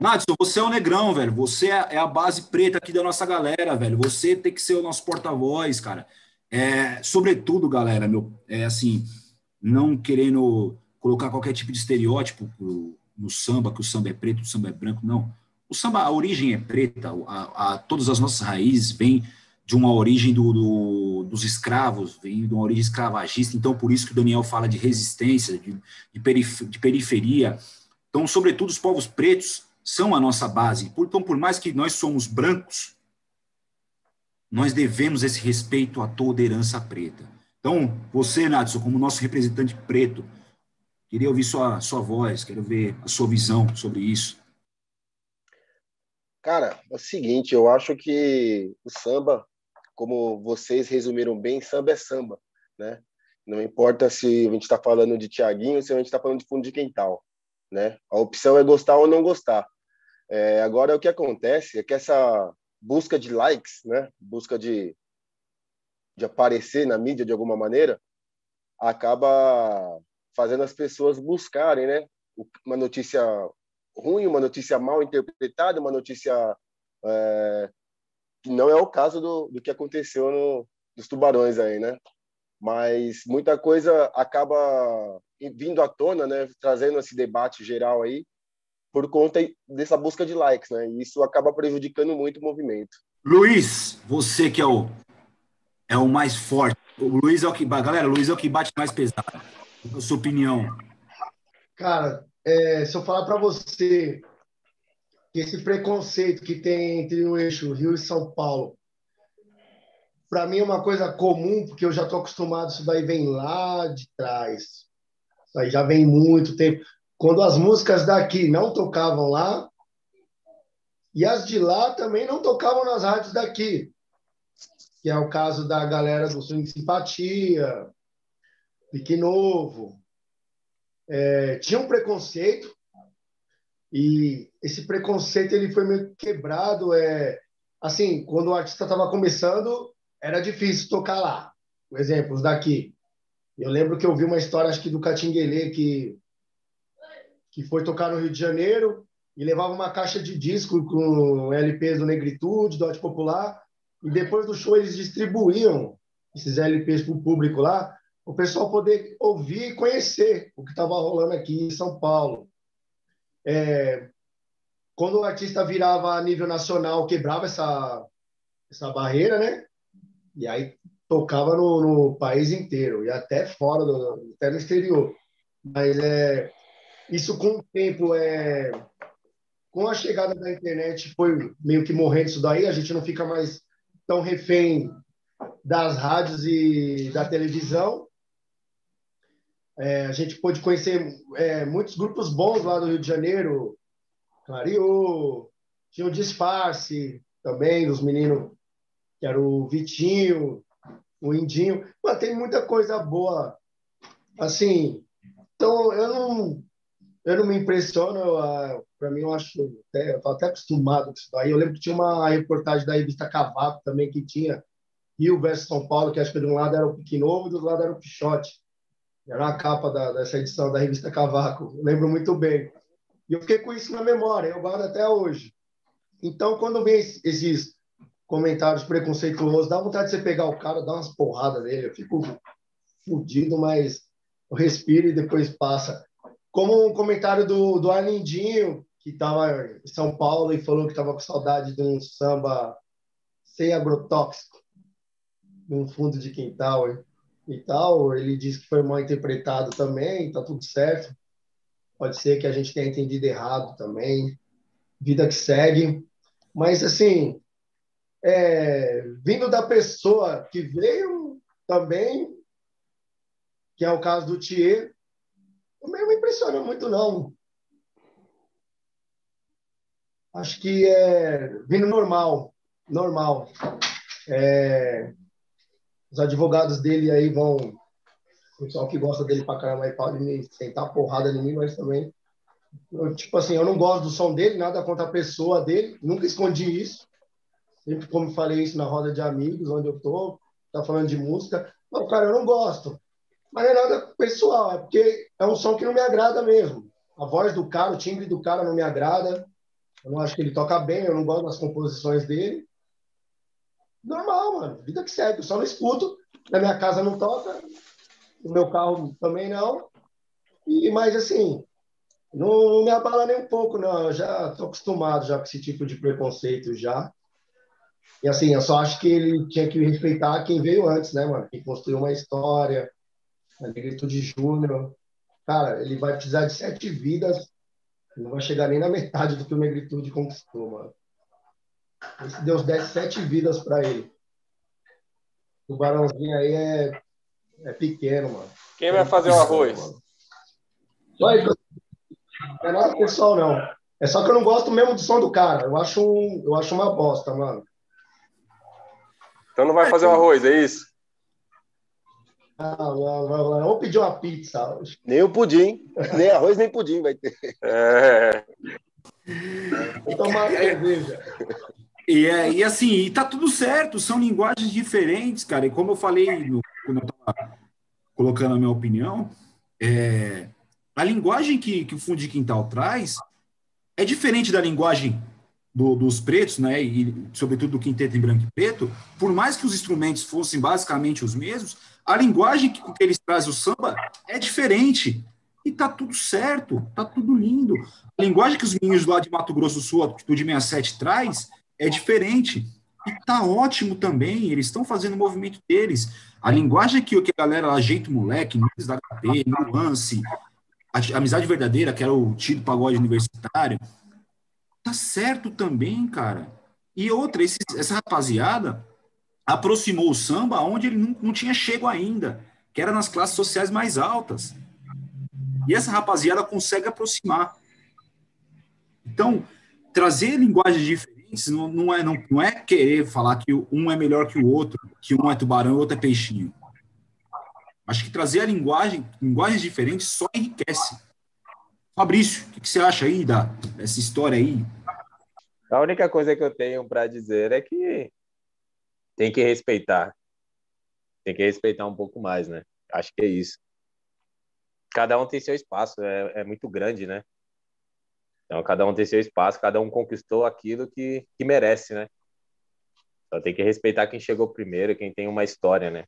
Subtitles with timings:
[0.00, 1.32] Nadson, você é o negrão, velho.
[1.32, 3.98] Você é, é a base preta aqui da nossa galera, velho.
[3.98, 6.06] Você tem que ser o nosso porta-voz, cara.
[6.50, 9.04] É, sobretudo, galera, meu, é assim,
[9.60, 14.42] não querendo colocar qualquer tipo de estereótipo no, no samba, que o samba é preto,
[14.42, 15.32] o samba é branco, não.
[15.68, 19.24] O samba, a origem é preta, a, a todas as nossas raízes vêm
[19.66, 24.06] de uma origem do, do, dos escravos, vem de uma origem escravagista, então por isso
[24.06, 25.74] que o Daniel fala de resistência, de,
[26.12, 27.58] de, perif de periferia.
[28.10, 30.92] Então, sobretudo, os povos pretos são a nossa base.
[30.96, 32.96] Então, por mais que nós somos brancos,
[34.50, 37.28] nós devemos esse respeito a toda herança preta.
[37.60, 40.24] Então, você, Nadson, como nosso representante preto,
[41.08, 44.42] queria ouvir sua, sua voz, quero ver a sua visão sobre isso.
[46.42, 49.46] Cara, é o seguinte, eu acho que o samba,
[49.94, 52.38] como vocês resumiram bem, samba é samba,
[52.78, 53.02] né?
[53.46, 56.46] Não importa se a gente está falando de Tiaguinho, se a gente está falando de
[56.46, 57.24] fundo de quintal,
[57.72, 57.98] né?
[58.10, 59.66] A opção é gostar ou não gostar.
[60.28, 64.96] É, agora, o que acontece é que essa busca de likes, né, busca de,
[66.16, 68.00] de aparecer na mídia de alguma maneira,
[68.78, 70.00] acaba
[70.36, 72.06] fazendo as pessoas buscarem né,
[72.64, 73.22] uma notícia
[73.96, 76.56] ruim, uma notícia mal interpretada, uma notícia
[77.04, 77.70] é,
[78.42, 81.96] que não é o caso do, do que aconteceu no, dos tubarões aí, né?
[82.60, 85.20] Mas muita coisa acaba
[85.54, 86.48] vindo à tona, né?
[86.60, 88.24] Trazendo esse debate geral aí
[88.94, 90.88] por conta dessa busca de likes, né?
[90.88, 92.96] E isso acaba prejudicando muito o movimento.
[93.26, 94.88] Luiz, você que é o
[95.88, 96.78] é o mais forte.
[96.96, 99.42] O Luiz é o que, galera, o Luiz é o que bate mais pesado.
[99.96, 100.78] A sua opinião?
[101.74, 104.22] Cara, é, se eu falar para você
[105.32, 108.78] que esse preconceito que tem entre o eixo Rio e São Paulo,
[110.30, 113.88] para mim é uma coisa comum, porque eu já estou acostumado, isso daí vem lá
[113.88, 114.62] de trás.
[115.48, 116.84] Isso aí já vem muito tempo
[117.24, 119.66] quando as músicas daqui não tocavam lá,
[121.14, 123.90] e as de lá também não tocavam nas rádios daqui,
[125.00, 127.90] que é o caso da galera do Swing Simpatia,
[128.92, 129.98] Pique Novo.
[131.08, 132.70] É, tinha um preconceito,
[133.90, 136.92] e esse preconceito ele foi meio quebrado.
[136.92, 137.40] É,
[137.80, 141.54] assim, quando o artista estava começando, era difícil tocar lá.
[141.88, 142.94] Por exemplo, os daqui.
[143.56, 146.22] Eu lembro que eu vi uma história, acho que do Catinguelê, que
[147.54, 149.06] que foi tocar no Rio de Janeiro
[149.36, 153.62] e levava uma caixa de disco com LPs do Negritude, do Arte Popular,
[154.02, 155.96] e depois do show eles distribuíam
[156.34, 157.96] esses LPs para o público lá,
[158.26, 162.48] o pessoal poder ouvir e conhecer o que estava rolando aqui em São Paulo.
[163.46, 164.08] É,
[164.96, 168.04] quando o artista virava a nível nacional, quebrava essa,
[168.70, 169.64] essa barreira, né?
[170.34, 170.74] E aí
[171.08, 175.14] tocava no, no país inteiro, e até fora, do, até no exterior.
[175.62, 176.52] Mas é,
[177.10, 178.72] isso com o tempo é
[179.70, 183.24] com a chegada da internet foi meio que morrendo isso daí, a gente não fica
[183.24, 183.60] mais
[184.06, 184.88] tão refém
[185.64, 188.06] das rádios e da televisão.
[189.76, 193.76] É, a gente pôde conhecer é, muitos grupos bons lá do Rio de Janeiro,
[194.46, 195.50] Clariô,
[195.90, 198.52] tinha o Disfarce também, dos meninos,
[199.18, 200.62] que era o Vitinho,
[201.20, 201.84] o Indinho.
[202.02, 203.58] Mas tem muita coisa boa.
[204.38, 205.04] Assim,
[205.56, 206.64] então eu não
[207.24, 211.50] eu não me impressiono, para mim eu acho, até, eu até acostumado com isso daí.
[211.50, 214.62] Eu lembro que tinha uma reportagem da revista Cavaco também que tinha
[215.18, 217.50] Rio versus São Paulo, que acho que de um lado era o Pique Novo e
[217.50, 218.60] do outro lado era o Pichote.
[219.26, 222.70] Era a capa da, dessa edição da revista Cavaco, eu lembro muito bem.
[223.28, 225.54] E eu fiquei com isso na memória, eu guardo até hoje.
[226.22, 227.74] Então, quando vem esses
[228.26, 231.86] comentários preconceituosos, dá vontade de você pegar o cara, dar umas porradas nele.
[231.86, 232.22] Eu fico
[233.04, 234.02] fudido, mas
[234.50, 236.04] eu respiro e depois passa.
[236.54, 241.12] Como um comentário do, do Arlindinho, que estava em São Paulo e falou que estava
[241.12, 242.78] com saudade de um samba
[243.42, 244.62] sem agrotóxico,
[245.68, 246.86] num fundo de quintal
[247.48, 248.16] e tal.
[248.16, 251.12] Ele disse que foi mal interpretado também, tá tudo certo.
[251.98, 254.38] Pode ser que a gente tenha entendido errado também.
[255.00, 256.06] Vida que segue.
[256.54, 257.42] Mas, assim,
[258.22, 262.32] é, vindo da pessoa que veio também,
[263.76, 264.93] que é o caso do Thier,
[265.86, 267.32] não me impressiona muito, não.
[270.34, 272.52] Acho que é vindo normal,
[272.88, 273.48] normal.
[274.28, 275.14] É,
[276.10, 277.56] os advogados dele aí vão.
[277.56, 281.76] O pessoal que gosta dele pra caramba aí pode me sentar porrada em mim, mas
[281.76, 282.12] também.
[282.90, 286.26] Eu, tipo assim, eu não gosto do som dele, nada contra a pessoa dele, nunca
[286.26, 287.06] escondi isso.
[287.84, 290.40] Sempre como falei isso na roda de amigos, onde eu tô,
[290.72, 291.72] tá falando de música.
[291.92, 292.98] Não, cara, eu não gosto.
[293.54, 296.90] Mas não é nada pessoal, é porque é um som que não me agrada mesmo.
[297.16, 299.46] A voz do cara, o timbre do cara não me agrada.
[300.04, 302.66] Eu não acho que ele toca bem, eu não gosto das composições dele.
[304.02, 304.82] Normal, mano.
[304.82, 305.38] Vida que segue.
[305.38, 306.18] Eu só não escuto.
[306.50, 307.62] Na minha casa não toca.
[308.44, 309.86] No meu carro também não.
[310.66, 311.62] E, mas, assim,
[312.32, 314.06] não, não me abala nem um pouco, não.
[314.06, 317.12] Eu já estou acostumado já com esse tipo de preconceito já.
[318.20, 321.48] E, assim, eu só acho que ele tinha que respeitar quem veio antes, né, mano?
[321.48, 322.90] Quem construiu uma história.
[323.60, 324.94] A Negritude Júnior.
[325.46, 327.48] Cara, ele vai precisar de sete vidas
[328.16, 330.94] não vai chegar nem na metade do que o Negritude conquistou, mano.
[332.28, 334.12] Se Deus desse sete vidas para ele.
[335.66, 337.02] O Barãozinho aí é,
[337.64, 338.50] é pequeno, mano.
[338.78, 339.78] Quem vai fazer o arroz?
[339.78, 339.94] Só.
[341.20, 343.74] Não é nada pessoal, não.
[343.98, 345.64] É só que eu não gosto mesmo do som do cara.
[345.64, 347.64] Eu acho, um, eu acho uma bosta, mano.
[349.52, 350.86] Então não vai fazer o arroz, é isso?
[352.56, 353.64] Ah, não, não, não.
[353.64, 354.98] Vamos pedir uma pizza hoje.
[355.04, 355.82] Nem o pudim.
[356.16, 357.36] Nem arroz, nem pudim vai ter.
[357.62, 358.44] É.
[360.04, 361.20] Vou tomar cerveja.
[362.06, 365.66] E, é, e assim, e tá tudo certo, são linguagens diferentes, cara.
[365.66, 367.58] E como eu falei no, quando eu tava
[368.14, 369.30] colocando a minha opinião,
[369.80, 370.48] é,
[370.94, 373.16] a linguagem que, que o Fundo de Quintal traz
[373.96, 375.20] é diferente da linguagem
[375.74, 379.66] do, dos pretos, né, e sobretudo do quinteto em branco e preto, por mais que
[379.66, 383.96] os instrumentos fossem basicamente os mesmos, a linguagem que, que eles trazem o samba
[384.28, 385.24] é diferente.
[385.64, 387.74] E tá tudo certo, tá tudo lindo.
[388.18, 391.88] A linguagem que os meninos lá de Mato Grosso do Sul, Atitude 67 traz, é
[391.88, 392.66] diferente.
[393.06, 396.12] E tá ótimo também, eles estão fazendo o movimento deles.
[396.40, 400.20] A linguagem que, que a galera lá, Jeito Moleque, Nunes da HP, Nuance,
[401.14, 403.78] Amizade Verdadeira, que era o tido pagode universitário,
[404.82, 406.52] tá certo também, cara.
[406.94, 408.86] E outra, essa rapaziada
[409.46, 413.70] aproximou o samba onde ele não, não tinha chego ainda, que era nas classes sociais
[413.70, 414.54] mais altas.
[415.68, 417.54] E essa rapaziada consegue aproximar.
[419.06, 419.46] Então,
[419.92, 424.26] trazer linguagens diferentes não, não, é, não, não é querer falar que um é melhor
[424.26, 426.52] que o outro, que um é tubarão e o outro é peixinho.
[427.86, 430.96] Acho que trazer a linguagem, linguagens diferentes só enriquece.
[431.94, 433.44] Fabrício, o que, que você acha aí da,
[433.76, 434.64] dessa história aí?
[435.70, 438.10] A única coisa que eu tenho para dizer é que
[439.16, 440.14] tem que respeitar.
[441.24, 442.62] Tem que respeitar um pouco mais, né?
[442.92, 443.58] Acho que é isso.
[444.92, 447.22] Cada um tem seu espaço, é, é muito grande, né?
[448.46, 452.06] Então, cada um tem seu espaço, cada um conquistou aquilo que, que merece, né?
[453.32, 456.04] Só tem que respeitar quem chegou primeiro, quem tem uma história, né?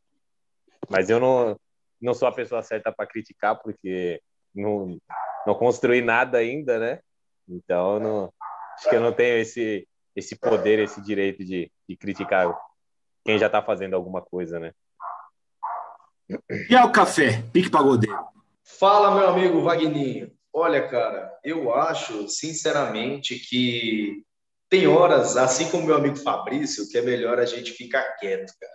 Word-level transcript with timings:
Mas 0.88 1.10
eu 1.10 1.18
não, 1.18 1.58
não 2.00 2.14
sou 2.14 2.28
a 2.28 2.32
pessoa 2.32 2.62
certa 2.62 2.92
para 2.92 3.06
criticar, 3.06 3.60
porque 3.60 4.20
não, 4.54 4.98
não 5.46 5.54
construí 5.54 6.02
nada 6.02 6.38
ainda, 6.38 6.78
né? 6.78 7.00
Então, 7.48 7.98
não, 7.98 8.32
acho 8.74 8.88
que 8.88 8.94
eu 8.94 9.00
não 9.00 9.12
tenho 9.12 9.38
esse, 9.38 9.88
esse 10.14 10.36
poder, 10.36 10.78
esse 10.78 11.00
direito 11.02 11.44
de, 11.44 11.70
de 11.88 11.96
criticar 11.96 12.46
quem 13.26 13.38
já 13.38 13.46
está 13.46 13.60
fazendo 13.60 13.94
alguma 13.94 14.22
coisa, 14.22 14.60
né? 14.60 14.72
E 16.70 16.74
é 16.74 16.84
o 16.84 16.92
café, 16.92 17.42
pique 17.52 17.68
pagodeiro. 17.68 18.16
Fala, 18.64 19.14
meu 19.14 19.28
amigo 19.28 19.60
Vagninho. 19.62 20.32
Olha, 20.52 20.88
cara, 20.88 21.30
eu 21.44 21.74
acho, 21.74 22.28
sinceramente, 22.28 23.38
que 23.38 24.22
tem 24.70 24.86
horas, 24.86 25.36
assim 25.36 25.68
como 25.70 25.86
meu 25.86 25.96
amigo 25.96 26.16
Fabrício, 26.16 26.88
que 26.88 26.96
é 26.96 27.02
melhor 27.02 27.38
a 27.38 27.44
gente 27.44 27.72
ficar 27.72 28.16
quieto, 28.16 28.52
cara. 28.58 28.72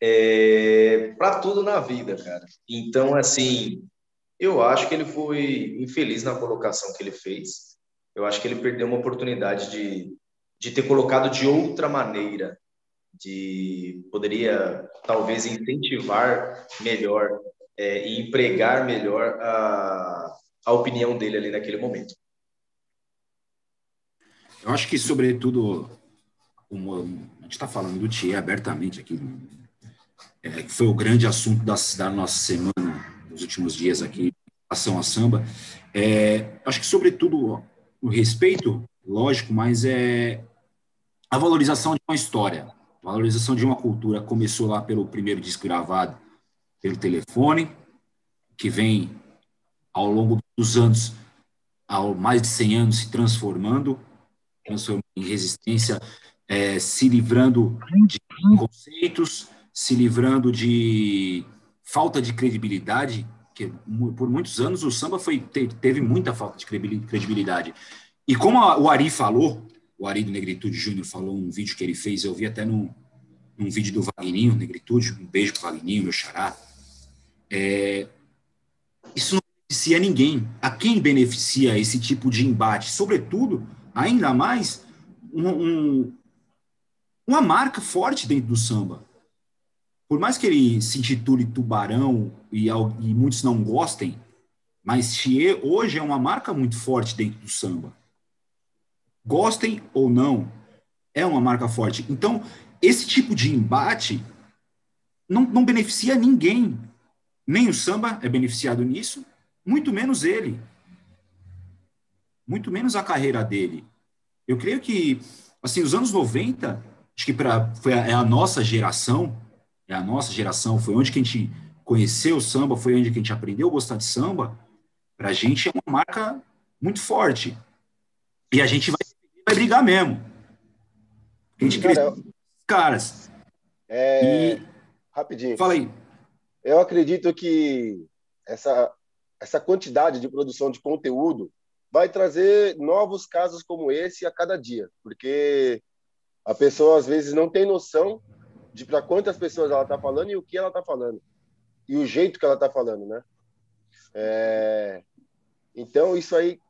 É, 0.00 1.14
para 1.16 1.40
tudo 1.40 1.62
na 1.62 1.80
vida, 1.80 2.16
cara. 2.22 2.44
Então, 2.68 3.14
assim, 3.14 3.88
eu 4.38 4.62
acho 4.62 4.88
que 4.88 4.94
ele 4.94 5.04
foi 5.04 5.76
infeliz 5.80 6.22
na 6.22 6.34
colocação 6.34 6.92
que 6.94 7.02
ele 7.02 7.12
fez. 7.12 7.76
Eu 8.14 8.26
acho 8.26 8.40
que 8.40 8.48
ele 8.48 8.60
perdeu 8.60 8.86
uma 8.86 8.98
oportunidade 8.98 9.70
de, 9.70 10.16
de 10.60 10.70
ter 10.72 10.82
colocado 10.82 11.30
de 11.30 11.46
outra 11.46 11.88
maneira 11.88 12.58
de 13.18 14.02
poderia 14.10 14.88
talvez 15.06 15.46
incentivar 15.46 16.66
melhor 16.80 17.30
é, 17.76 18.06
e 18.08 18.20
empregar 18.20 18.84
melhor 18.84 19.38
a, 19.40 20.36
a 20.66 20.72
opinião 20.72 21.16
dele 21.16 21.36
ali 21.36 21.50
naquele 21.50 21.76
momento. 21.76 22.14
Eu 24.62 24.70
acho 24.70 24.88
que, 24.88 24.98
sobretudo, 24.98 25.88
como 26.68 26.94
a 26.94 27.42
gente 27.42 27.52
está 27.52 27.68
falando 27.68 27.98
do 27.98 28.08
Thier 28.08 28.36
abertamente 28.36 29.00
aqui, 29.00 29.20
é, 30.42 30.62
que 30.62 30.70
foi 30.70 30.86
o 30.86 30.94
grande 30.94 31.26
assunto 31.26 31.64
da, 31.64 31.74
da, 31.96 32.10
nossa 32.10 32.38
semana, 32.38 33.24
nos 33.30 33.42
últimos 33.42 33.74
dias 33.74 34.02
aqui, 34.02 34.32
relação 34.70 34.98
a 34.98 35.02
samba, 35.02 35.44
é, 35.94 36.58
acho 36.66 36.80
que, 36.80 36.86
sobretudo, 36.86 37.62
o 38.02 38.08
respeito, 38.08 38.84
lógico, 39.06 39.52
mas 39.52 39.84
é 39.84 40.44
a 41.30 41.38
valorização 41.38 41.94
de 41.94 42.00
uma 42.06 42.14
história, 42.14 42.66
valorização 43.12 43.54
de 43.54 43.64
uma 43.64 43.76
cultura 43.76 44.20
começou 44.20 44.68
lá 44.68 44.80
pelo 44.82 45.06
primeiro 45.06 45.40
disco 45.40 45.64
gravado 45.64 46.16
pelo 46.80 46.96
telefone, 46.96 47.70
que 48.56 48.70
vem 48.70 49.10
ao 49.92 50.10
longo 50.10 50.38
dos 50.56 50.76
anos, 50.76 51.12
há 51.86 52.00
mais 52.02 52.42
de 52.42 52.48
100 52.48 52.76
anos, 52.76 52.98
se 52.98 53.10
transformando, 53.10 53.98
transformando 54.64 55.04
em 55.16 55.24
resistência, 55.24 56.00
é, 56.46 56.78
se 56.78 57.08
livrando 57.08 57.78
de 58.06 58.18
conceitos, 58.56 59.48
se 59.72 59.94
livrando 59.94 60.52
de 60.52 61.44
falta 61.82 62.20
de 62.22 62.32
credibilidade, 62.32 63.26
que 63.54 63.72
por 64.16 64.28
muitos 64.28 64.60
anos 64.60 64.84
o 64.84 64.90
samba 64.90 65.18
foi, 65.18 65.40
teve 65.80 66.00
muita 66.00 66.32
falta 66.32 66.58
de 66.58 66.66
credibilidade. 66.66 67.74
E 68.26 68.36
como 68.36 68.58
o 68.58 68.88
Ari 68.88 69.10
falou, 69.10 69.66
o 69.98 70.06
Ari 70.06 70.22
do 70.22 70.30
Negritude 70.30 70.76
Júnior 70.76 71.04
falou 71.04 71.36
um 71.36 71.50
vídeo 71.50 71.76
que 71.76 71.82
ele 71.82 71.94
fez, 71.94 72.22
eu 72.24 72.32
vi 72.32 72.46
até 72.46 72.64
num, 72.64 72.88
num 73.56 73.68
vídeo 73.68 73.92
do 73.92 74.02
Vagninho, 74.02 74.54
Negritude, 74.54 75.12
um 75.20 75.26
beijo 75.26 75.52
pro 75.54 75.62
Vagninho, 75.62 76.04
meu 76.04 76.12
xará. 76.12 76.56
É, 77.50 78.06
isso 79.14 79.34
não 79.34 79.42
beneficia 79.68 79.98
ninguém. 79.98 80.48
A 80.62 80.70
quem 80.70 81.00
beneficia 81.00 81.76
esse 81.76 81.98
tipo 81.98 82.30
de 82.30 82.46
embate? 82.46 82.90
Sobretudo, 82.90 83.66
ainda 83.92 84.32
mais, 84.32 84.86
um, 85.32 85.48
um, 85.48 86.12
uma 87.26 87.40
marca 87.40 87.80
forte 87.80 88.28
dentro 88.28 88.48
do 88.48 88.56
samba. 88.56 89.04
Por 90.08 90.20
mais 90.20 90.38
que 90.38 90.46
ele 90.46 90.80
se 90.80 90.98
intitule 90.98 91.44
Tubarão 91.44 92.32
e, 92.52 92.68
e 92.68 93.14
muitos 93.14 93.42
não 93.42 93.62
gostem, 93.62 94.16
mas 94.82 95.16
Thier 95.16 95.58
hoje 95.62 95.98
é 95.98 96.02
uma 96.02 96.18
marca 96.18 96.54
muito 96.54 96.78
forte 96.78 97.14
dentro 97.14 97.40
do 97.40 97.48
samba. 97.48 97.94
Gostem 99.24 99.82
ou 99.92 100.08
não, 100.08 100.50
é 101.14 101.24
uma 101.26 101.40
marca 101.40 101.68
forte. 101.68 102.04
Então, 102.08 102.42
esse 102.80 103.06
tipo 103.06 103.34
de 103.34 103.52
embate 103.54 104.22
não, 105.28 105.42
não 105.42 105.64
beneficia 105.64 106.14
ninguém. 106.14 106.78
Nem 107.46 107.68
o 107.68 107.74
samba 107.74 108.18
é 108.22 108.28
beneficiado 108.28 108.84
nisso, 108.84 109.24
muito 109.64 109.92
menos 109.92 110.24
ele. 110.24 110.60
Muito 112.46 112.70
menos 112.70 112.96
a 112.96 113.02
carreira 113.02 113.44
dele. 113.44 113.84
Eu 114.46 114.56
creio 114.56 114.80
que, 114.80 115.20
assim, 115.62 115.82
os 115.82 115.94
anos 115.94 116.12
90, 116.12 116.82
acho 117.14 117.26
que 117.26 117.32
pra, 117.32 117.74
foi 117.74 117.92
a, 117.92 118.06
é 118.06 118.12
a 118.12 118.24
nossa 118.24 118.64
geração, 118.64 119.36
é 119.86 119.94
a 119.94 120.02
nossa 120.02 120.32
geração, 120.32 120.78
foi 120.78 120.94
onde 120.94 121.12
que 121.12 121.18
a 121.18 121.22
gente 121.22 121.50
conheceu 121.84 122.36
o 122.36 122.40
samba, 122.40 122.76
foi 122.76 122.94
onde 122.94 123.10
que 123.10 123.18
a 123.18 123.22
gente 123.22 123.32
aprendeu 123.32 123.68
a 123.68 123.72
gostar 123.72 123.96
de 123.96 124.04
samba. 124.04 124.58
Para 125.16 125.30
a 125.30 125.32
gente 125.32 125.68
é 125.68 125.72
uma 125.72 125.98
marca 125.98 126.40
muito 126.80 127.00
forte. 127.00 127.56
E 128.52 128.60
a 128.62 128.66
gente 128.66 128.90
vai 128.90 128.98
vai 129.46 129.54
brigar 129.54 129.82
mesmo. 129.82 130.22
A 131.60 131.64
gente 131.64 131.80
Cara, 131.80 132.14
caras. 132.66 133.30
É... 133.88 134.54
E... 134.54 134.68
Rapidinho. 135.10 135.56
Fala 135.56 135.72
aí. 135.72 135.90
Eu 136.62 136.80
acredito 136.80 137.32
que 137.32 138.06
essa, 138.46 138.92
essa 139.40 139.58
quantidade 139.58 140.20
de 140.20 140.28
produção 140.28 140.70
de 140.70 140.80
conteúdo 140.80 141.50
vai 141.90 142.08
trazer 142.08 142.76
novos 142.76 143.26
casos 143.26 143.62
como 143.62 143.90
esse 143.90 144.26
a 144.26 144.30
cada 144.30 144.56
dia, 144.56 144.88
porque 145.02 145.82
a 146.44 146.54
pessoa 146.54 146.98
às 146.98 147.06
vezes 147.06 147.32
não 147.32 147.48
tem 147.48 147.64
noção 147.64 148.22
de 148.74 148.84
para 148.84 149.00
quantas 149.00 149.38
pessoas 149.38 149.70
ela 149.70 149.82
está 149.82 149.98
falando 149.98 150.30
e 150.30 150.36
o 150.36 150.42
que 150.42 150.58
ela 150.58 150.68
está 150.68 150.82
falando 150.82 151.20
e 151.88 151.96
o 151.96 152.06
jeito 152.06 152.38
que 152.38 152.44
ela 152.44 152.54
está 152.54 152.70
falando, 152.70 153.06
né? 153.06 153.22
É... 154.14 155.02
Então 155.74 156.16
isso 156.16 156.36
aí 156.36 156.60